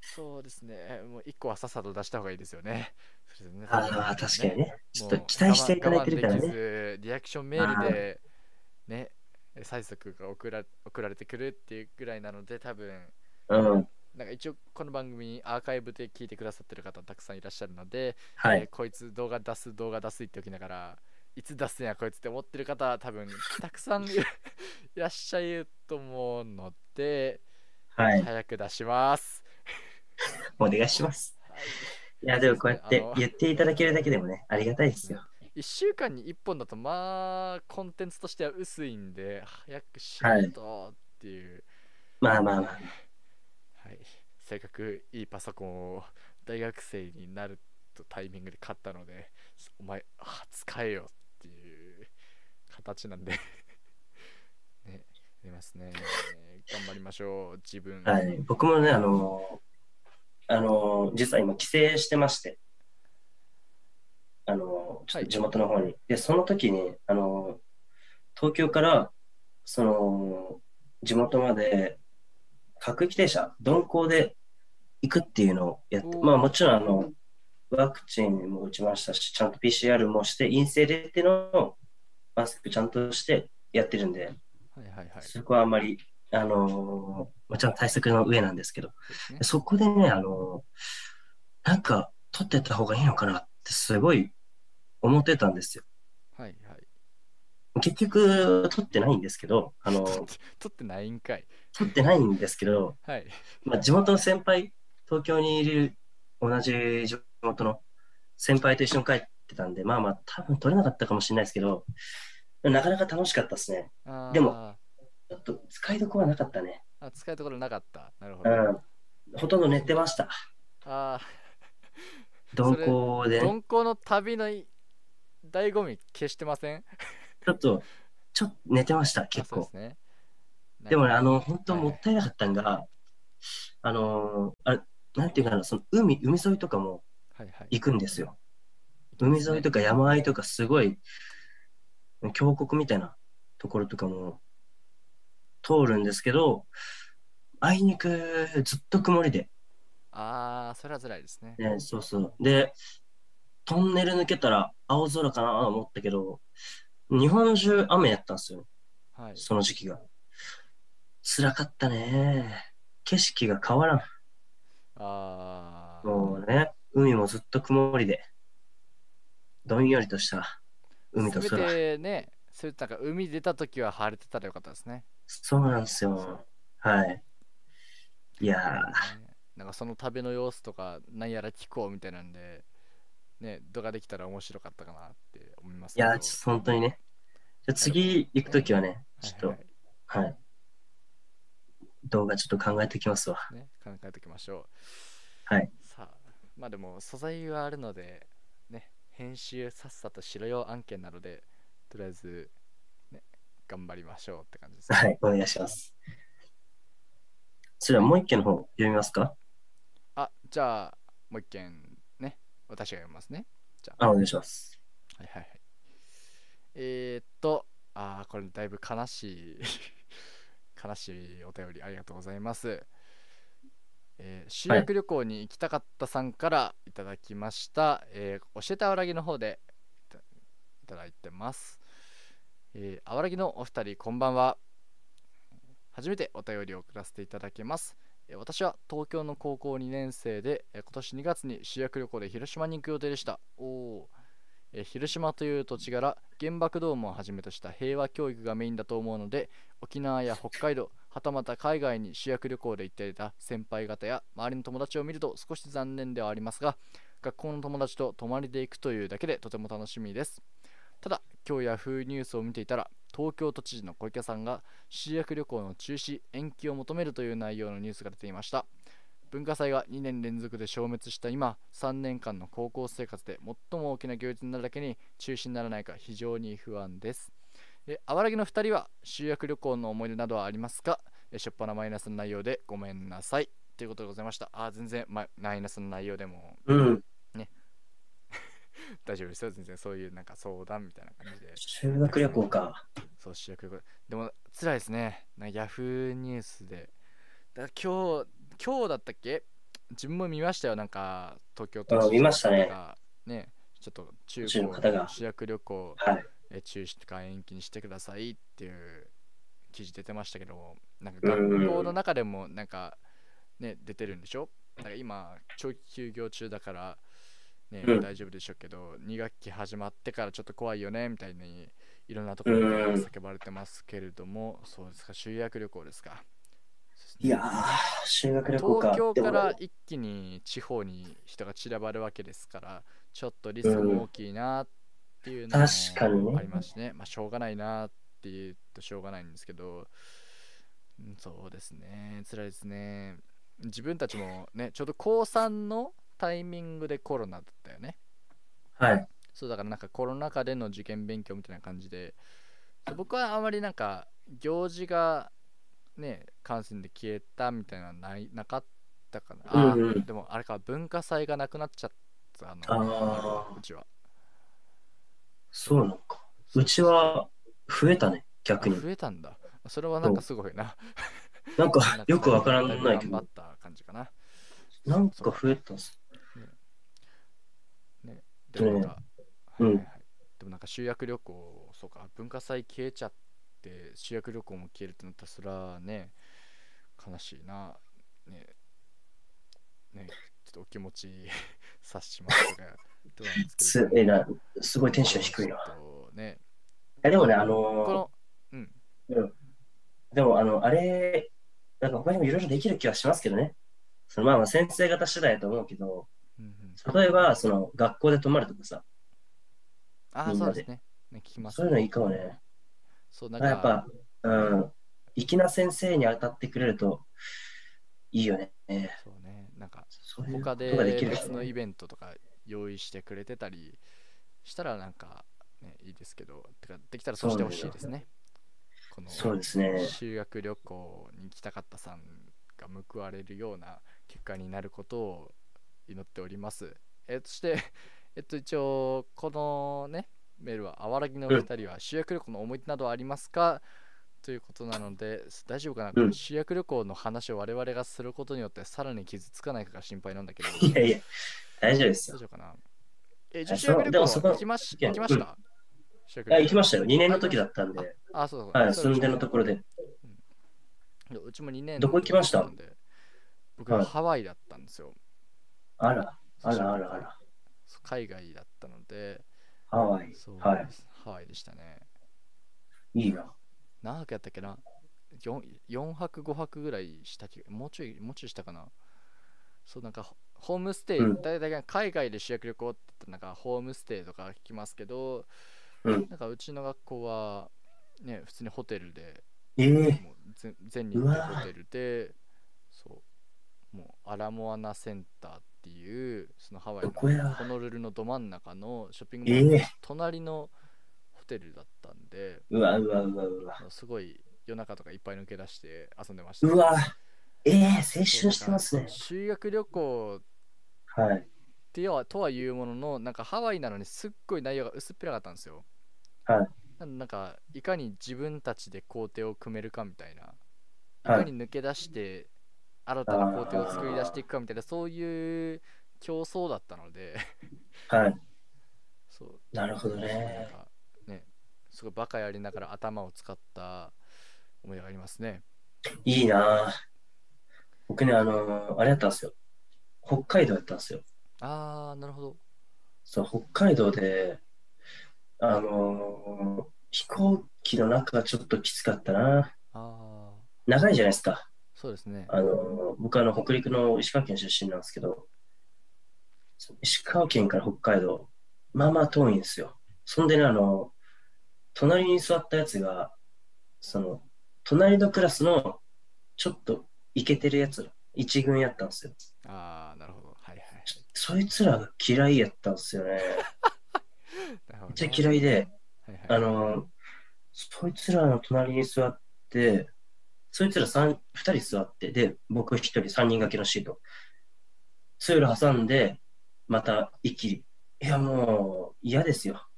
[0.00, 1.02] そうですね。
[1.02, 2.94] もう一個はさっさと出した方がいいですよね。
[3.26, 4.76] そうですねああ、確かにね。
[4.92, 6.40] ちょっと期待していただいてるからね。
[6.40, 8.20] ずリアクションメールで
[8.86, 9.10] ね
[9.56, 13.12] 催促が送ら送られてくるっていうぐらいなので多分
[13.48, 13.88] うん。
[14.16, 18.60] なんか一応この番組アーカイブで聞いてくださってる方たくさんいらっしゃるので、はい。
[18.60, 20.98] えーこいつ動画出す動画出すっておきながら
[21.36, 23.28] いつ出すんやこいつって思ってる方は多分
[23.60, 24.16] たくさんいい
[24.94, 27.40] らっしゃると思うので、
[27.90, 28.22] はい。
[28.22, 29.42] 早く出します。
[30.58, 31.38] お願いします。
[31.48, 31.60] はい
[32.22, 35.20] いや、でもこうやって言っていただけるだけでもね、ありがたいですよ。
[35.54, 41.62] 1週間に1本だとまあコンテンツとしては薄いんで早くしないとっていう、
[42.20, 42.78] まあまあまあ。
[44.48, 46.04] はいせっかくいいパソコンを
[46.44, 47.58] 大学生になる
[47.96, 49.28] とタイミングで買ったので
[49.80, 52.06] お前あ使えよっていう
[52.70, 53.32] 形なんで。
[54.86, 55.04] ね
[55.42, 55.92] 出ますね。
[56.72, 57.56] 頑張りましょう。
[57.56, 58.02] 自分。
[58.04, 58.38] はい。
[58.38, 62.58] 僕もね、あのーあのー実は今、帰省してまして、
[64.44, 65.96] あのーちょっと地元の方に。
[66.08, 67.58] で、その時に、あのー
[68.36, 69.12] 東京から、
[69.64, 70.60] その、
[71.02, 71.98] 地元まで、
[72.80, 74.36] 各駅停車、鈍行で
[75.02, 77.12] 行くっていうのをやって、まあもちろん、あの、
[77.70, 81.76] ワクチンも打ちましたし、ちゃんと PCR もして、陰性でっていうのを、
[82.34, 84.26] マスクちゃんとしてやってるんで、
[84.74, 85.22] はいはいはい。
[85.22, 85.98] そこはあんまり、
[86.30, 88.88] あのーもちろん対策の上なんですけど、
[89.30, 89.38] ね。
[89.42, 94.30] そこでね、あのーなんか、撮ってった方がいいのかなってすごい
[95.00, 95.84] 思ってたんですよ。
[97.80, 103.26] 結局、撮ってないんですけど、あの ー撮ってないんかい撮ってないんですけど、はい
[103.64, 104.72] まあ、地元の先輩、
[105.06, 105.96] 東京にいる
[106.40, 106.72] 同じ
[107.06, 107.82] 地元の
[108.36, 111.84] 先輩と一緒に帰ってたんで、まあまあ、多分撮れなかったかもしれないですけど、
[112.62, 113.92] なかなか楽しかったですね。
[114.32, 114.76] でも
[115.28, 116.82] ちょっと使いどころはなかったね。
[117.00, 118.12] あ使いどころなかった。
[118.20, 118.50] なるほど。
[118.50, 119.38] うん。
[119.38, 120.28] ほとんど寝てました。
[120.84, 121.20] あ
[122.56, 123.48] 鈍行であ、ね。
[123.48, 124.66] 鈍行の旅のい
[125.50, 126.84] 醍醐味消してません？
[127.46, 127.82] ちょっと、
[128.34, 129.72] ちょっと寝てました、あ結構です。
[129.76, 129.96] ね。
[130.88, 132.86] でもね、あの、本当はいもったいなかったんが、
[133.82, 134.80] あのーあれ、
[135.16, 137.04] なんていうかな、その海、海沿いとかも
[137.36, 137.68] はいはい。
[137.70, 138.38] 行くんですよ。
[139.20, 140.98] 海沿いとか山あいとかすごい、
[142.34, 143.16] 峡谷みたいな
[143.58, 144.42] ところとかも
[145.62, 146.66] 通るんですけど、
[147.60, 149.50] あいにくずっと曇りで、
[150.10, 151.56] ああ、それは辛いですね。
[151.58, 152.44] ね、そうそう。
[152.44, 152.72] で、
[153.64, 156.40] トンネル抜けたら青空かなと思ったけど、
[157.10, 158.66] 日本中雨やったんですよ、
[159.14, 159.32] はい。
[159.36, 159.98] その時期が。
[161.22, 162.64] 辛かったね。
[163.04, 163.98] 景色が変わらん。
[163.98, 164.02] あ
[166.04, 168.22] あ、もうね、海もずっと曇りで、
[169.64, 170.60] どんよりとした
[171.12, 171.62] 海とせ空。
[171.62, 175.04] めてね、そういうなんか海出た時は晴れてたらよかったですね。
[175.26, 176.44] そうなんですよ。
[176.78, 177.22] はい。
[178.40, 182.62] いやねなんかその旅の様子とか、なんやら聞こうみたいなんで、
[183.40, 186.00] ね、動画できたら面白かったかなって思いますー、い。
[186.00, 187.00] やー、ちょっと本当にね。
[187.62, 189.66] じゃあ次行くときはね、ちょっと、はい
[190.06, 190.36] はい。
[192.04, 193.36] 動画ちょっと考えてきますわ。
[193.36, 195.54] はいね、考えておきましょう。
[195.54, 195.72] はい。
[195.82, 198.28] さあ、まあでも素材はあるので、
[198.70, 201.42] ね、編集さっさとしろよ案件なので、
[201.88, 202.50] とりあえず、
[203.10, 203.24] ね、
[203.66, 204.98] 頑張りましょうって感じです、ね。
[204.98, 205.92] はい、お願いします。
[207.78, 209.34] それはもう一件の方読みますか？
[210.14, 211.85] あ、じゃあ、もう一件ね、
[212.68, 213.46] 私が読みますね。
[213.98, 214.78] あ、お願いします。
[215.18, 215.60] はいはいはい。
[216.74, 219.60] えー、っと、あー、これだいぶ悲しい、
[220.82, 222.86] 悲しいお便りありがとうございます。
[224.18, 228.04] えー修学旅行に行きたかったさんからいただきました。
[228.10, 229.60] えー教えてあわらぎの方で
[230.06, 230.22] いたい
[230.86, 231.80] ただいてます。
[232.74, 234.58] えー、あわらぎのお二人、こんばんは。
[235.92, 237.96] 初めてお便りを送らせていただきます。
[238.34, 243.38] 私は東京の高校2年生で、今年2月に修学旅行で広島に行く予定でした。
[243.56, 244.08] おお。
[244.84, 249.48] 広島という土地柄原爆ドームをはじめとした平和教育がメインだと思うので
[249.80, 256.76] 沖縄や北海道はたまた海外に修学旅行で行っていた先輩方や周りの友達を見ると少し残念ではありますが
[257.22, 260.42] 学校の友達と泊まりで行くというだけでとても楽しみです
[261.00, 268.66] ただ今日ヤフーニュースを見ていたら東京都知事の小池さんが修学旅行の中止延期を求めるという内容のニュースが出ていました。
[269.30, 277.32] 文化祭が2年連続で消滅した今3年間の高校生活で最も大きな行事になるだけに中止にならないか非常に不安です。
[277.86, 281.00] であわらぎの2人は修学旅行の思い出などはありますか？
[281.36, 283.48] しょっぱなマイナスの内容でごめんなさい。
[283.76, 284.48] ということでございました。
[284.52, 286.56] あ全然ママイナスの内容でも。
[286.66, 287.02] うん。
[289.04, 289.50] 大丈夫ですよ。
[289.50, 291.52] 全然そういうなんか相談みたいな感じで。
[291.54, 292.86] 修学旅行か。
[293.18, 293.82] そう修学旅行。
[294.08, 295.26] でも辛いですね。
[295.36, 296.90] なヤフーニュースで。
[297.54, 298.26] だ今日
[298.64, 299.44] 今日だったっけ？
[299.90, 300.76] 自分も見ましたよ。
[300.76, 302.66] なんか東京都あ見ましたね。
[302.66, 302.96] が。
[303.26, 303.48] ね。
[303.80, 306.24] ちょっと中中の修学旅行はい。
[306.50, 309.10] え中止か延期にしてくださいっていう
[309.72, 311.50] 記事出てましたけどなんかうん。
[311.50, 312.96] 学校の中でもなんか
[313.58, 314.48] ね出てるんでしょ？
[314.76, 316.98] なんか今長期休業中だから
[317.70, 318.00] ね、うん。
[318.00, 321.68] 大丈夫でしょうけど2学期始まってからちょっと怖いよねみたいに
[322.08, 322.94] いろんなところでうん。
[322.94, 326.24] 叫ばれてますけれども、そうですか修学旅行ですか？
[327.18, 327.62] いやー、
[328.04, 328.92] 修学旅行か。
[328.92, 334.68] 東京から一気に地方に人が散らばるわけですからちょっとリスクも大きいなっ
[335.24, 336.34] ていうのも確かにね。
[336.38, 336.92] ありますしね。
[336.94, 339.86] まあしょうがないなって言うとしょうがないんですけど
[341.00, 342.22] うんそうですね。
[342.30, 343.16] 辛いですね。
[343.64, 347.96] 自分たちもねちょうど高3のタイミングでコロナだったよね。
[348.74, 349.08] はい。
[349.34, 352.14] そうだからなんかコロナ禍での受験勉強みたいな感じで。
[352.96, 354.06] 僕はあまりなんか
[354.40, 355.30] 行事が
[355.96, 358.64] ね感染で消えたみたいなのはないなかっ
[359.10, 360.04] たかな、あうんうん。
[360.04, 361.90] でもあれか文化祭がなくなっちゃっ
[362.38, 362.62] たの。
[362.68, 363.58] あー。
[363.58, 363.84] うちは。
[365.50, 366.22] そうなのか。
[366.54, 367.28] うちは
[367.68, 368.76] 増えたね、逆に。
[368.76, 368.80] あ。
[368.80, 369.36] 増えたんだ。
[369.68, 370.76] それはなんかすごいな。
[371.56, 372.90] なんかよくわからないけど。
[372.90, 374.10] 頑張っ、た感じかな。
[374.84, 375.98] なんか増えたんす。
[378.64, 379.02] ねでもなんか、
[379.58, 379.66] うん。
[379.68, 380.02] はいはいはい
[380.38, 383.12] でもなんか修学旅行そうか文化祭消えちゃっ
[383.62, 386.10] て修学旅行も消えるってなったらそれはね
[387.06, 387.74] 悲しいな。
[388.26, 388.46] ね。
[389.92, 390.06] ね
[390.44, 391.08] ちょっとお気持ち
[391.82, 392.66] 察しますが
[393.16, 394.26] どうなんですけすえな、
[394.60, 395.58] すごいテンション低いな。
[396.12, 396.38] ね。
[397.02, 397.54] やでもね、あこの
[397.88, 398.10] の
[398.52, 398.70] うん。
[399.10, 399.32] ー、
[400.12, 401.30] でもあの、あれ、
[401.80, 403.54] なんか他にもいろいろできる気はしますけどね。
[404.08, 406.06] そのまあまあ先生方次第だと思うけど、うんうん
[406.94, 408.84] 例えば、その学校で泊まるとかさ、
[410.12, 412.40] ああそうですねね聞きますそういうのいいかもね。
[413.10, 413.86] そうなんかやっぱ、
[414.22, 414.72] うん、
[415.14, 417.04] 粋な先生に当たってくれると
[418.12, 418.52] いいよね。
[419.04, 419.50] そうね。
[419.56, 421.52] なんか、そういうこ他でとができる別のイね。
[421.52, 423.78] ベントとか用意してくれてたり
[424.44, 425.24] したらなんか、
[425.60, 428.06] ね、いいですけど、てかできたらそうしてほしいですね。
[428.94, 429.86] このそうですね。
[429.86, 432.02] 修学旅行に行きたかったさん
[432.56, 435.34] が報われるような結果になることを
[435.88, 436.74] 祈っております。
[437.08, 437.56] えそして、
[438.16, 443.62] えっと、一応、このね、メールは、あわらぎのお二人は修学旅行の思い出などはありますか？
[444.22, 451.00] ということなので、大丈夫かな、うんこれ修学旅行の話を我々がすることによってさらに傷つかないかが心配なんだけど、いやいや、
[451.60, 452.16] 大丈夫ですよ。
[452.16, 452.56] 大丈夫かな？
[453.30, 455.38] え、じゃああ修学旅行行きまし行きました、
[456.08, 456.84] 修学いや、旅行行きましたよ。
[456.84, 458.50] 2年の時だったんで、あ、そうそう。
[458.52, 459.52] はい、それ住んでのところで。
[459.52, 462.50] いやうちも2年どこ行きました？
[463.56, 464.92] 僕ははいハワイだったんですよ。
[465.78, 467.18] あら、あらあらあら。
[467.82, 469.24] 海外だったので、
[469.66, 470.14] ハワイ。
[470.14, 470.68] そうはい。
[471.04, 471.80] ハワイでしたね。
[472.94, 473.26] いいな。
[473.82, 474.58] 何泊やったっけな
[475.22, 478.66] ？4, 4泊5泊ぐらいした気がもうちょいもうちょいしたかな？
[479.64, 485.26] そうなんかホホームステイ、うん大体海外で主役旅行って言ったらなんかホームステイとか聞きますけど、
[485.84, 486.06] うん。
[486.08, 487.50] なんかうちの学校は
[488.02, 489.24] ね普通にホテルで
[489.58, 492.14] ええもう全全日程ホテルで
[493.76, 500.50] もうアラモアナセンターっていうそのハワイのホノルルのど真ん中のショッピングモールのええ隣の
[501.12, 503.54] ホテルだったんで、うわうわうわうわ。
[503.68, 506.46] すごい夜中とかいっぱい抜け出して遊んでました。
[506.46, 506.74] うわ
[507.44, 508.84] ええ青春してますね。
[508.88, 510.20] 修学旅行
[510.86, 511.18] はい。
[511.18, 515.66] ってはとはいうもののなんかハワイなのにすっごい内容が薄っぺらかったんですよ。
[516.24, 516.48] はい。
[516.86, 520.34] なんかいかに自分たちで工程を組めるかみたいな、
[521.04, 522.28] いかに抜け出して
[522.86, 525.60] 新たな工程を作り出していくかみたいなそういう
[526.00, 527.16] 競争だったので
[527.88, 528.14] はい。
[529.10, 530.48] そうなるほどね。
[530.52, 530.68] か
[531.06, 531.24] ね
[531.70, 533.92] すごいバカやりながら頭を使った
[534.62, 535.42] 思いがありますね。
[536.04, 536.72] いいなぁ
[537.88, 539.32] 僕ね、あのーあれやったんですよ。
[540.04, 541.00] 北海道やったんですよ。
[541.40, 542.36] あーなるほど。
[543.04, 544.38] そう、北海道で、
[545.38, 549.54] あのー飛行機の中はちょっときつかったな。
[550.66, 551.50] 長いじゃないですか。
[551.76, 552.26] そうですね。
[552.28, 555.26] あのー僕はあの北陸の石川県出身なんですけど、
[556.80, 558.30] 石川県から北海道、
[558.72, 559.78] まあまあ遠いんですよ。
[560.06, 560.92] そんでね、あの、
[561.74, 563.12] 隣に座ったやつが、
[563.80, 564.22] その、
[564.64, 565.78] 隣のクラスの
[566.36, 569.12] ちょっとイケてるやつ、一軍やったんですよ。
[569.46, 570.36] ああなるほど。
[570.40, 570.84] はいはい。
[571.12, 573.20] そいつらが嫌いやったんですよね
[574.68, 575.68] めっちゃ嫌いで、
[576.06, 576.90] はいはいあの、
[577.52, 579.88] そいつらの隣に座って、
[580.56, 584.00] そいつら三二人座って、で、僕一人三人掛けのシート。
[585.18, 586.18] ツール挟んで、
[586.66, 587.52] また一気に。
[587.56, 587.64] い
[588.08, 589.68] や、もう嫌ですよ。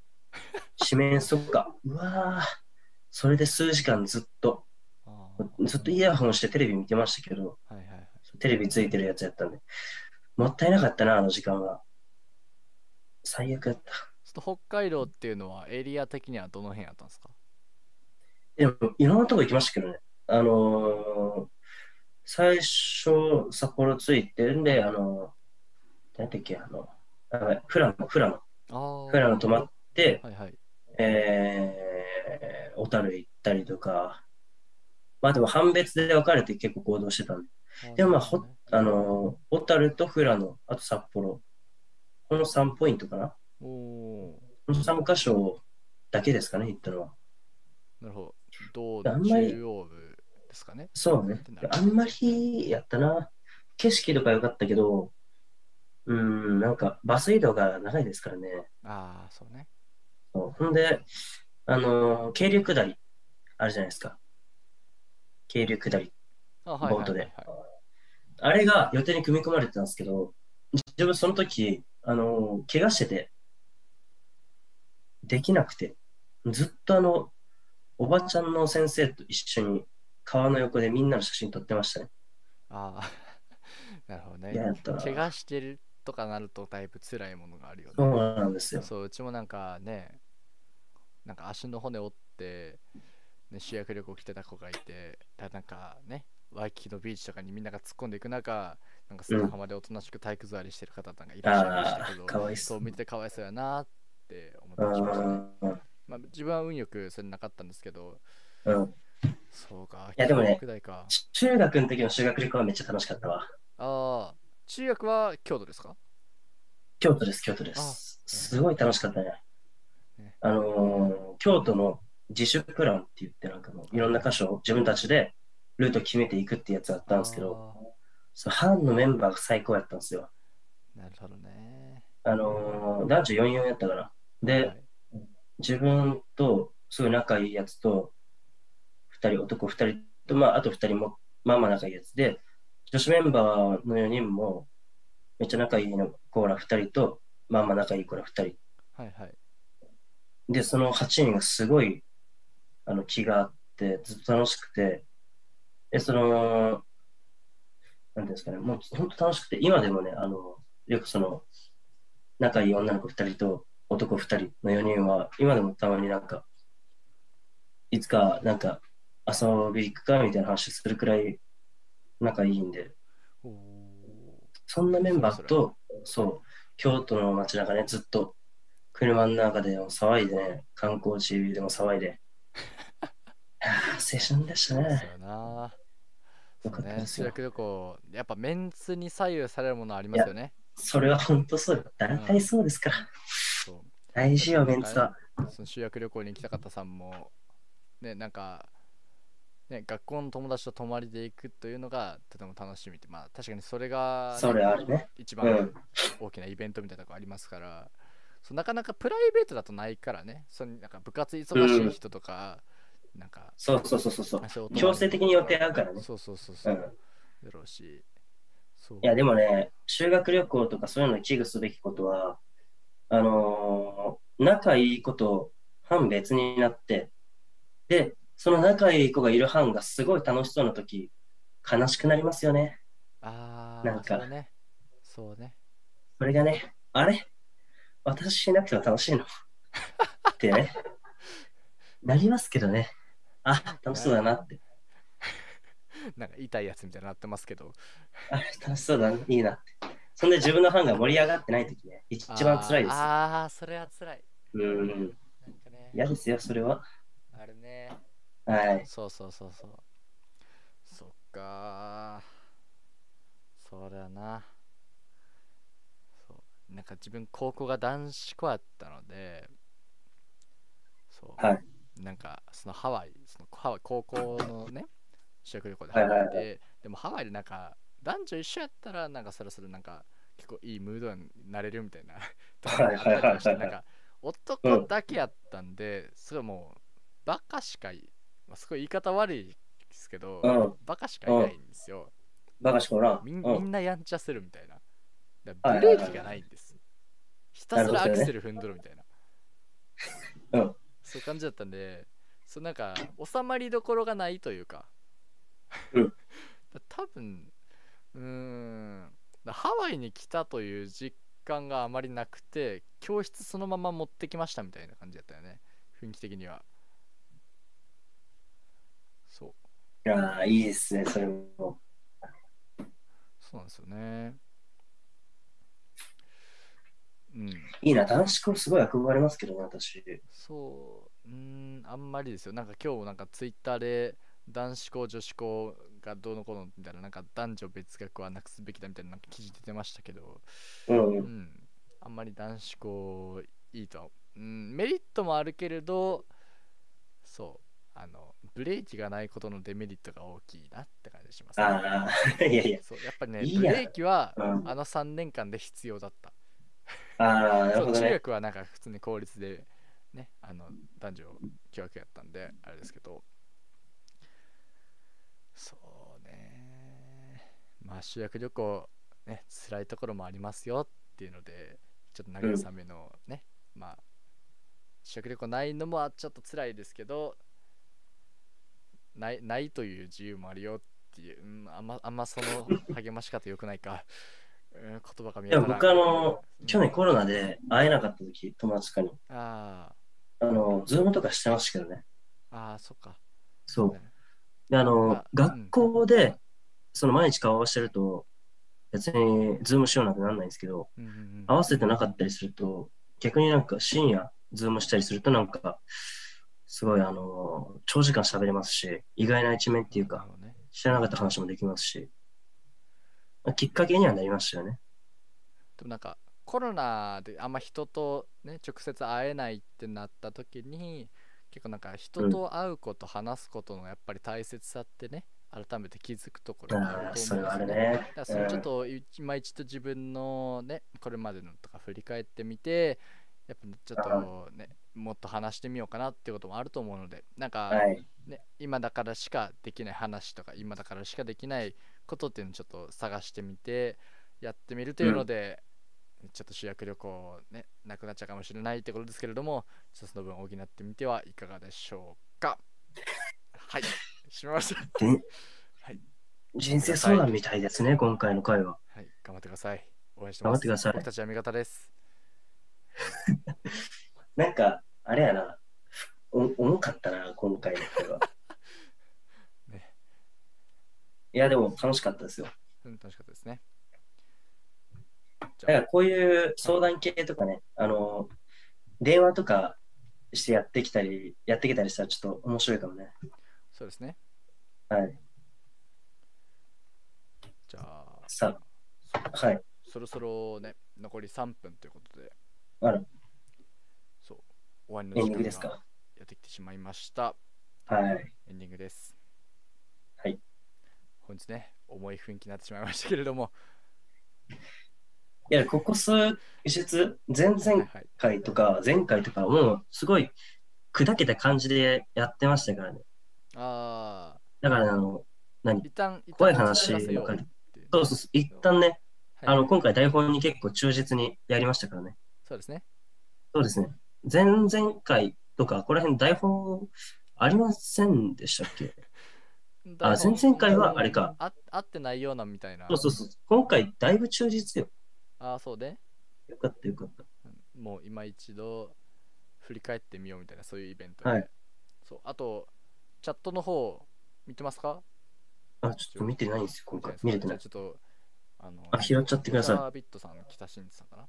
[0.77, 1.75] 四面そっか。
[1.85, 2.45] うわぁ。
[3.11, 4.67] それで数時間ずっと、
[5.65, 8.09] ずっとイヤホンしてテレビ見てましたけど、はいはいはい。
[8.39, 9.61] テレビついてるやつやったんで、
[10.37, 11.83] もったいなかったな、あの時間は。
[13.25, 13.91] 最悪やった。
[13.91, 17.31] ちょっと北海道っていうのはエリア的にはどの辺やったんですか？
[18.55, 19.99] でも、いろんなとこ行きましたけどね。
[20.29, 21.49] あのー
[22.31, 26.87] 最初、札幌着いて、んで、あのー、何だっけ、あの、
[27.31, 28.35] あやばい富良野、富良野。
[28.35, 28.41] あ
[29.09, 29.11] あ。
[29.11, 30.55] 富良野泊まって、はいはい。
[30.99, 34.27] えー、小樽行ったりとか、
[35.23, 37.49] まあでも判別で分かれて結構行動してたんで、
[37.97, 41.41] でもまあ、ほあのー小樽と富良野、あと札幌、
[42.29, 43.35] この3ポイントかな。
[43.59, 44.39] こ
[44.69, 45.63] の3箇所
[46.11, 47.15] だけですかね、行ったのは。
[48.03, 48.35] ーなるほど。
[48.75, 50.08] 道のあんまり中央部
[50.59, 50.89] ですかね。
[50.95, 51.41] そうね。
[51.71, 53.31] あんまりやったな。
[53.77, 55.13] 景色とか良かったけど、
[56.07, 58.49] うーん、なんかバス移動が長いですからね。
[58.83, 59.69] ああ、そうね。
[60.35, 61.01] そうほんで、
[61.67, 62.97] あのー軽流下り、
[63.57, 64.19] あるじゃないですか。
[65.53, 66.13] 軽流下り、
[66.65, 67.33] ボートで。
[68.41, 70.35] あれが予定に組み込まれてたんですけど、
[70.73, 73.31] 自分その時、あのー怪我してて、
[75.23, 75.97] できなくて、
[76.47, 77.31] ずっとあの、
[77.99, 79.85] おばちゃんの先生と一緒に
[80.31, 82.11] 川の横でみんなの写真撮ってましたね。
[82.69, 83.11] ああ、
[84.07, 84.55] なるほどね。
[85.03, 87.95] 怪我してるとかなるとだいぶ辛いものがあるよね。
[87.97, 88.83] そうなんですよ。
[88.83, 90.21] そう、うちもなんかね、
[91.25, 92.79] なんか足の骨折って、
[93.51, 98.79] ね、修学旅行来てた子がいて、だなんかね、ワイキキのビーチとかにみんなが突っ込んでいく中、
[99.09, 103.89] なんか砂浜でおとなしく体育座りしてる方々がいらっしゃいましたけど、あーかわいそうそう見ててかわいそうやなっ
[104.29, 105.19] て思ってうましたね。
[105.67, 105.81] ん。
[106.07, 108.21] まあ、自分は運よくそれなかったんですけど、
[108.65, 108.95] うん。
[109.51, 110.59] そうか、いやでもね。
[111.33, 113.49] 中学の時の修学旅行はめっちゃ楽しかったわ。
[113.79, 114.35] ああ、
[114.67, 115.97] 中学は京都ですか？
[117.01, 118.23] 京都です、京都であす。
[118.27, 119.33] すごい楽しかったね
[120.19, 120.35] ね。
[120.41, 122.01] あのー京都の
[122.31, 125.35] 自主プランって言って、なんかもういろんな箇所を自分たちで
[125.79, 127.75] ルート決めていくってやつだったんですけど、
[128.35, 130.31] そう班のメンバーが最高やったんですよ。
[130.95, 132.03] なるほどね。
[132.25, 134.13] あのー男女44やったから。
[134.43, 134.83] で、はい
[135.61, 138.13] 自分とすごい仲いいやつと、
[139.21, 142.41] 二人、男二人と、まあ、あと二人も、まあまあ仲いいやつで、
[142.91, 144.69] 女子メンバーの4人も、
[145.39, 148.57] めっちゃ仲いいの子ら二人と、まあまあ仲いい子ら二人。
[148.95, 149.35] はいはい。
[150.49, 152.03] で、その8人がすごい、
[152.85, 155.05] あの、気があって、ずっと楽しくて、
[155.91, 156.83] で、その、なん
[158.15, 160.57] ていうんですかね、もう本当楽しくて、今でもね、あの、
[160.87, 161.43] よくその、
[162.39, 166.45] 仲いい女の子2人と男2人の4人は、今でもたまになんか、
[167.91, 168.81] いつかなんか
[169.29, 171.39] 遊び行くかみたいな話するくらい
[172.21, 172.95] 仲いいんで、
[174.67, 178.35] そんなメンバーと、そう、京都の街中ね、ずっと
[178.93, 182.21] 車の中でも騒いでね、観光地でも騒いで。
[183.61, 185.09] 青春でしたそうね。
[185.13, 185.77] よな。
[186.65, 187.27] よかったね、ですよ。
[187.27, 190.53] 修学旅行、やっぱメンツに左右されるものありますよね。
[190.75, 191.93] それは本当そうよ。
[191.97, 192.97] 大体そうですから。
[193.65, 193.81] そう
[194.13, 195.17] 大事よ、メンツは。
[195.51, 197.33] その修学旅行に来た方さんも、
[198.01, 198.69] ね、なんか、
[199.69, 205.09] ね、学校の友達と泊まりで行くというのがとても楽しみって、まあ確かにそれがね、それあるね。
[205.19, 205.75] 一番うん。
[206.21, 207.91] 大きなイベントみたいなとこありますから、
[208.43, 212.63] そうなかなかプライベートだとないからね、そのなんか部活忙しい人とか、
[213.15, 216.01] なんか、そうそうそうそう強制的に予定合うからね。
[216.01, 216.81] そうそうそうそうう、ん。
[217.45, 218.03] だろうし、
[218.77, 222.41] そういや、でもね、修学旅行とかそういうのに危惧すべきことは、
[223.09, 225.53] あのー仲いい子と
[225.83, 227.11] 班別になって、
[227.89, 231.11] で、その仲いい子がいる班がすごい楽しそうな時、
[231.71, 232.81] 悲しくなりますよね。
[233.21, 234.51] ああ、なんかそうね、
[235.03, 235.55] そうね。
[236.19, 237.27] それがね、あれ？
[238.05, 239.25] 私しなくても楽しいの？
[239.25, 239.27] っ
[240.39, 240.71] てね、
[242.03, 242.91] なりますけどね。
[243.43, 244.61] あ、楽しそうだなって。
[246.17, 247.73] なんか痛いやつみたいになってますけど、
[248.31, 249.73] あ、楽しそうだな、いいなって。
[250.15, 253.13] そんで自分の班が盛り上がってない時ね、一番辛いですよ。
[253.13, 254.25] あーあー、それは辛い。
[254.55, 255.19] うん。
[255.41, 256.83] なんかね、嫌ですよ、それは。
[257.33, 257.89] あれね。
[258.49, 258.87] はい。
[258.87, 259.71] そうそうそうそう。
[260.85, 263.69] そっかー。
[263.69, 264.45] そうだよな。
[266.27, 266.35] そ
[266.71, 266.75] う。
[266.75, 269.49] なんか自分、高校が男子校やったので、
[271.11, 271.47] そう。
[271.47, 271.65] はい
[272.01, 274.87] なんか、そのハワイ、そのハワイ高校のね、
[275.45, 280.05] 修学旅行でハワイで、でもハワイでなんか、男女一緒やったら、なんかそろそろなんか、
[280.37, 282.17] 結構いいムードになれるみたいな。
[282.61, 283.85] ところがあったりしてはいはいはいはいなんか、
[284.23, 288.11] 男だけやったんで、すごいもう、バカしかい、
[288.49, 289.55] まあ、すごい言い方悪いで
[289.91, 292.11] すけど、うんバカしかいないんですよ。
[292.61, 293.21] バカしかおらん。
[293.25, 294.81] みうんみんなやんちゃするみたいな。
[295.45, 296.77] ブレーキがないんです。
[297.53, 299.05] ひたすらアクセル踏んどるみたいな。
[300.53, 302.07] うんそういう感じだったんで、
[302.47, 302.95] そうなんか
[303.25, 304.89] 収まりどころがないというか。
[305.93, 306.13] うん
[306.73, 307.53] だ多分
[308.15, 309.13] うーん
[309.45, 315.61] だハワイに来たという実感があまりなくて教室そのまま持ってきましたみたいな感じだったよね
[316.01, 316.63] 雰囲気的には
[319.29, 319.55] そう
[320.09, 321.45] いやーいいですね、それも。
[323.43, 324.37] そうなんですよね
[327.35, 330.03] うんいいな、男子校すごい憧れますけどね、私。
[330.31, 334.17] そううーんあんまりですよなんか今日なんかツイッターで
[334.49, 340.41] 男子校女子校がどうのこうのみたいななんか男女別学はなくすべきだみたいななんか記事出てましたけど
[340.89, 341.21] うんう。
[341.21, 341.69] ん
[342.01, 343.43] あんまり男子校
[343.75, 346.25] いいとはうんメリットもあるけれど
[347.25, 352.11] そうあのブレーキがないことのデメリットが大きいなって感じします、ああ、
[352.45, 352.83] いやいや。
[352.83, 356.33] そうやっぱりねいいやブレーキはうん、あの3年間で必要だった。
[357.19, 358.11] ああ、なるそう中ほどね。
[358.11, 359.65] 学はなんか普通に公立で
[360.13, 361.25] ねあの男女
[361.71, 363.25] 共学やったんであれですけど。
[365.55, 365.77] そ
[366.21, 367.55] うね。
[367.85, 368.91] まあ修学旅行
[369.27, 371.79] ね辛いところもありますよっていうので
[372.13, 373.45] ちょっと慰めのね、
[373.77, 373.99] まあ
[375.05, 377.37] 修学旅行ないのもちょっと辛いですけど
[379.19, 380.81] ないないという自由もあるよっ
[381.15, 384.05] ていう、うん、あんまあんまその励まし方よくないか、
[384.73, 385.53] うん、言葉が見い。
[385.53, 389.93] や、僕あの、去年こコロナで会えなかった時、友達とかに、あ
[390.41, 392.05] あの、ズームとかしてましたけどね。
[392.51, 393.17] あああそっか。
[393.67, 393.93] そう。
[393.93, 394.01] ね。
[394.71, 396.37] で、あのあ、学校で、
[396.93, 398.27] その毎日顔合わせてると、
[398.91, 401.45] 別に Zoomしようなんてなんないんですけど、うんうんうん。
[401.47, 402.91] 合わせてなかったりすると、
[403.21, 405.79] 逆になんか深夜、 Zoomしたりするとなんか、
[406.69, 412.11] すごいあの、長時間喋れますし、意外な一面っていうか、ね知らなかった話もできますし、
[413.57, 414.79] きっかけにはなりましたよね。
[415.79, 421.09] でもなんかコロナであんま人とね直接会えないってなった時に
[421.51, 427.93] 結構なんか人と会うこと、話すことのやっぱり大切さってね改めて気づくところがあるああ、と思うんですよね。
[427.93, 428.13] だか。
[428.17, 428.85] らそれちょっと
[429.17, 432.99] 今一度自分のねこれまでのとか振り返ってみて
[433.49, 438.05] やっぱちょっとねもっと話してみようかなっていうこともあると思うのでなんか、はい。
[438.27, 441.75] ね、今だからしかできない話とか今だからしかできない
[442.07, 443.99] ことっていうのをちょっと探してみて
[444.41, 445.63] やってみるというので、
[446.33, 452.59] ちょっと主役旅行ねなくなっちゃうかもしれないってことですけれどもちょっとその分補ってみてはいかがでしょうか。
[453.69, 453.83] はい。
[454.31, 454.81] 閉めました。
[455.05, 455.07] で
[455.81, 456.01] はい、
[456.55, 458.79] 人生相談みたいですね、今回の回は。
[458.89, 459.89] はい、頑張ってください。
[460.17, 460.51] 応援してます。
[460.51, 460.93] 頑張ってください。
[460.93, 461.98] 僕たちは味方です
[464.37, 465.59] なんか、あれやな。
[466.31, 468.21] お重かったな、今回の回は。
[469.69, 469.95] ね
[471.33, 472.49] いや、でも楽しかったですよ。
[472.85, 473.61] うん楽しかったですね
[475.41, 478.29] じゃあだからこういう相談系とかね、あの、
[479.01, 479.79] 電話とか
[480.33, 483.15] してやってきたり、やってきたりしたらちょっと面白いかもね。
[483.73, 484.17] そうですね
[484.89, 485.19] はい。
[487.69, 488.61] じゃあさ
[489.13, 489.63] はい。
[489.89, 492.33] そろそろね残り3分ということで
[492.81, 493.01] あら、
[494.23, 494.39] そう
[494.87, 495.83] 終わりのエンディングですか？
[496.17, 497.35] やってきてしまいました
[497.87, 498.33] はい。
[498.47, 499.17] エンディングです。
[500.17, 500.39] はい。
[501.23, 503.51] 本日ね、重い雰囲気になってしまいましたけれども、
[505.51, 510.31] いや、ここ数日、前はい々はい、回とか、前回とか、もうすごい
[510.93, 513.01] 砕けた感じでやってましたからね。
[513.57, 515.25] あだから、あの、
[515.65, 515.83] 何？
[516.33, 522.17] 怖い話そうそうそう、一旦ね、はいあの、今回台本に結構忠実にやりましたからね。
[522.49, 522.83] そうですね。
[523.55, 523.89] そうですね。
[524.31, 526.89] 前々回とか、ここら辺台本
[527.37, 528.95] ありませんでしたっけ？
[530.01, 531.35] あ、前々回はあれか。
[531.39, 532.87] あ合ってないようなみたいな。
[532.89, 533.29] そうそうそう。
[533.47, 534.91] 今回だいぶ忠実よ。
[535.39, 535.99] ああ、そうで、
[536.49, 537.25] よかったよかった。
[537.75, 538.97] もう今一度
[539.61, 541.31] 振り返ってみようみたいな、そういうイベントで。
[541.31, 541.49] はい
[542.05, 542.67] そうあと、
[543.21, 544.07] チャットの方、
[544.47, 545.03] 見てますか？
[545.83, 547.17] あ、ちょっと見てないんですよ、今回。
[547.23, 547.59] 見れてない。
[547.59, 548.01] ちょっと、
[548.59, 549.93] あの、あ、拾っちゃってください。
[549.93, 551.29] ビットさん、北新地さんかな？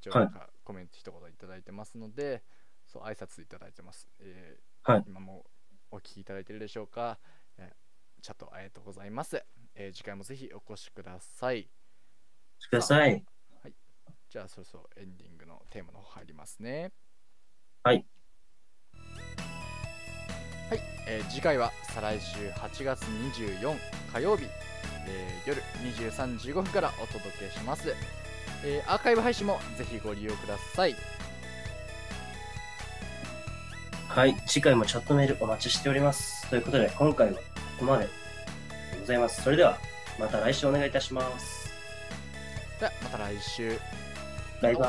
[0.00, 2.42] 一応はいなんかコメント一言いただいてますので、
[2.86, 4.08] そう、挨拶いただいてます。
[4.20, 5.44] えーはい今も
[5.90, 7.18] お聞きいただいてるでしょうか？
[7.58, 9.42] えーチャットありがとうございます。
[9.74, 11.68] えー次回もぜひお越しください。
[12.70, 13.24] ください。
[14.28, 16.92] じゃあ、そろそろエンディングのテーマの方入りますね。
[17.82, 18.06] はい。
[20.70, 23.76] はい、えー次回は再来週8月24
[24.12, 24.44] 火曜日、
[25.08, 27.92] えー夜23時15分からお届けします、
[28.64, 30.94] えーアーカイブ配信もぜひご利用ください
[34.08, 34.34] はい。
[34.44, 36.48] 次回もチャットメールお待ちしております。
[36.50, 37.40] ということで、今回はこ
[37.78, 38.10] こまでで
[38.98, 39.40] ございます。
[39.40, 39.78] それでは、
[40.18, 41.72] また来週お願いいたします。
[42.80, 43.78] ではまた来週
[44.60, 44.88] バイバイ。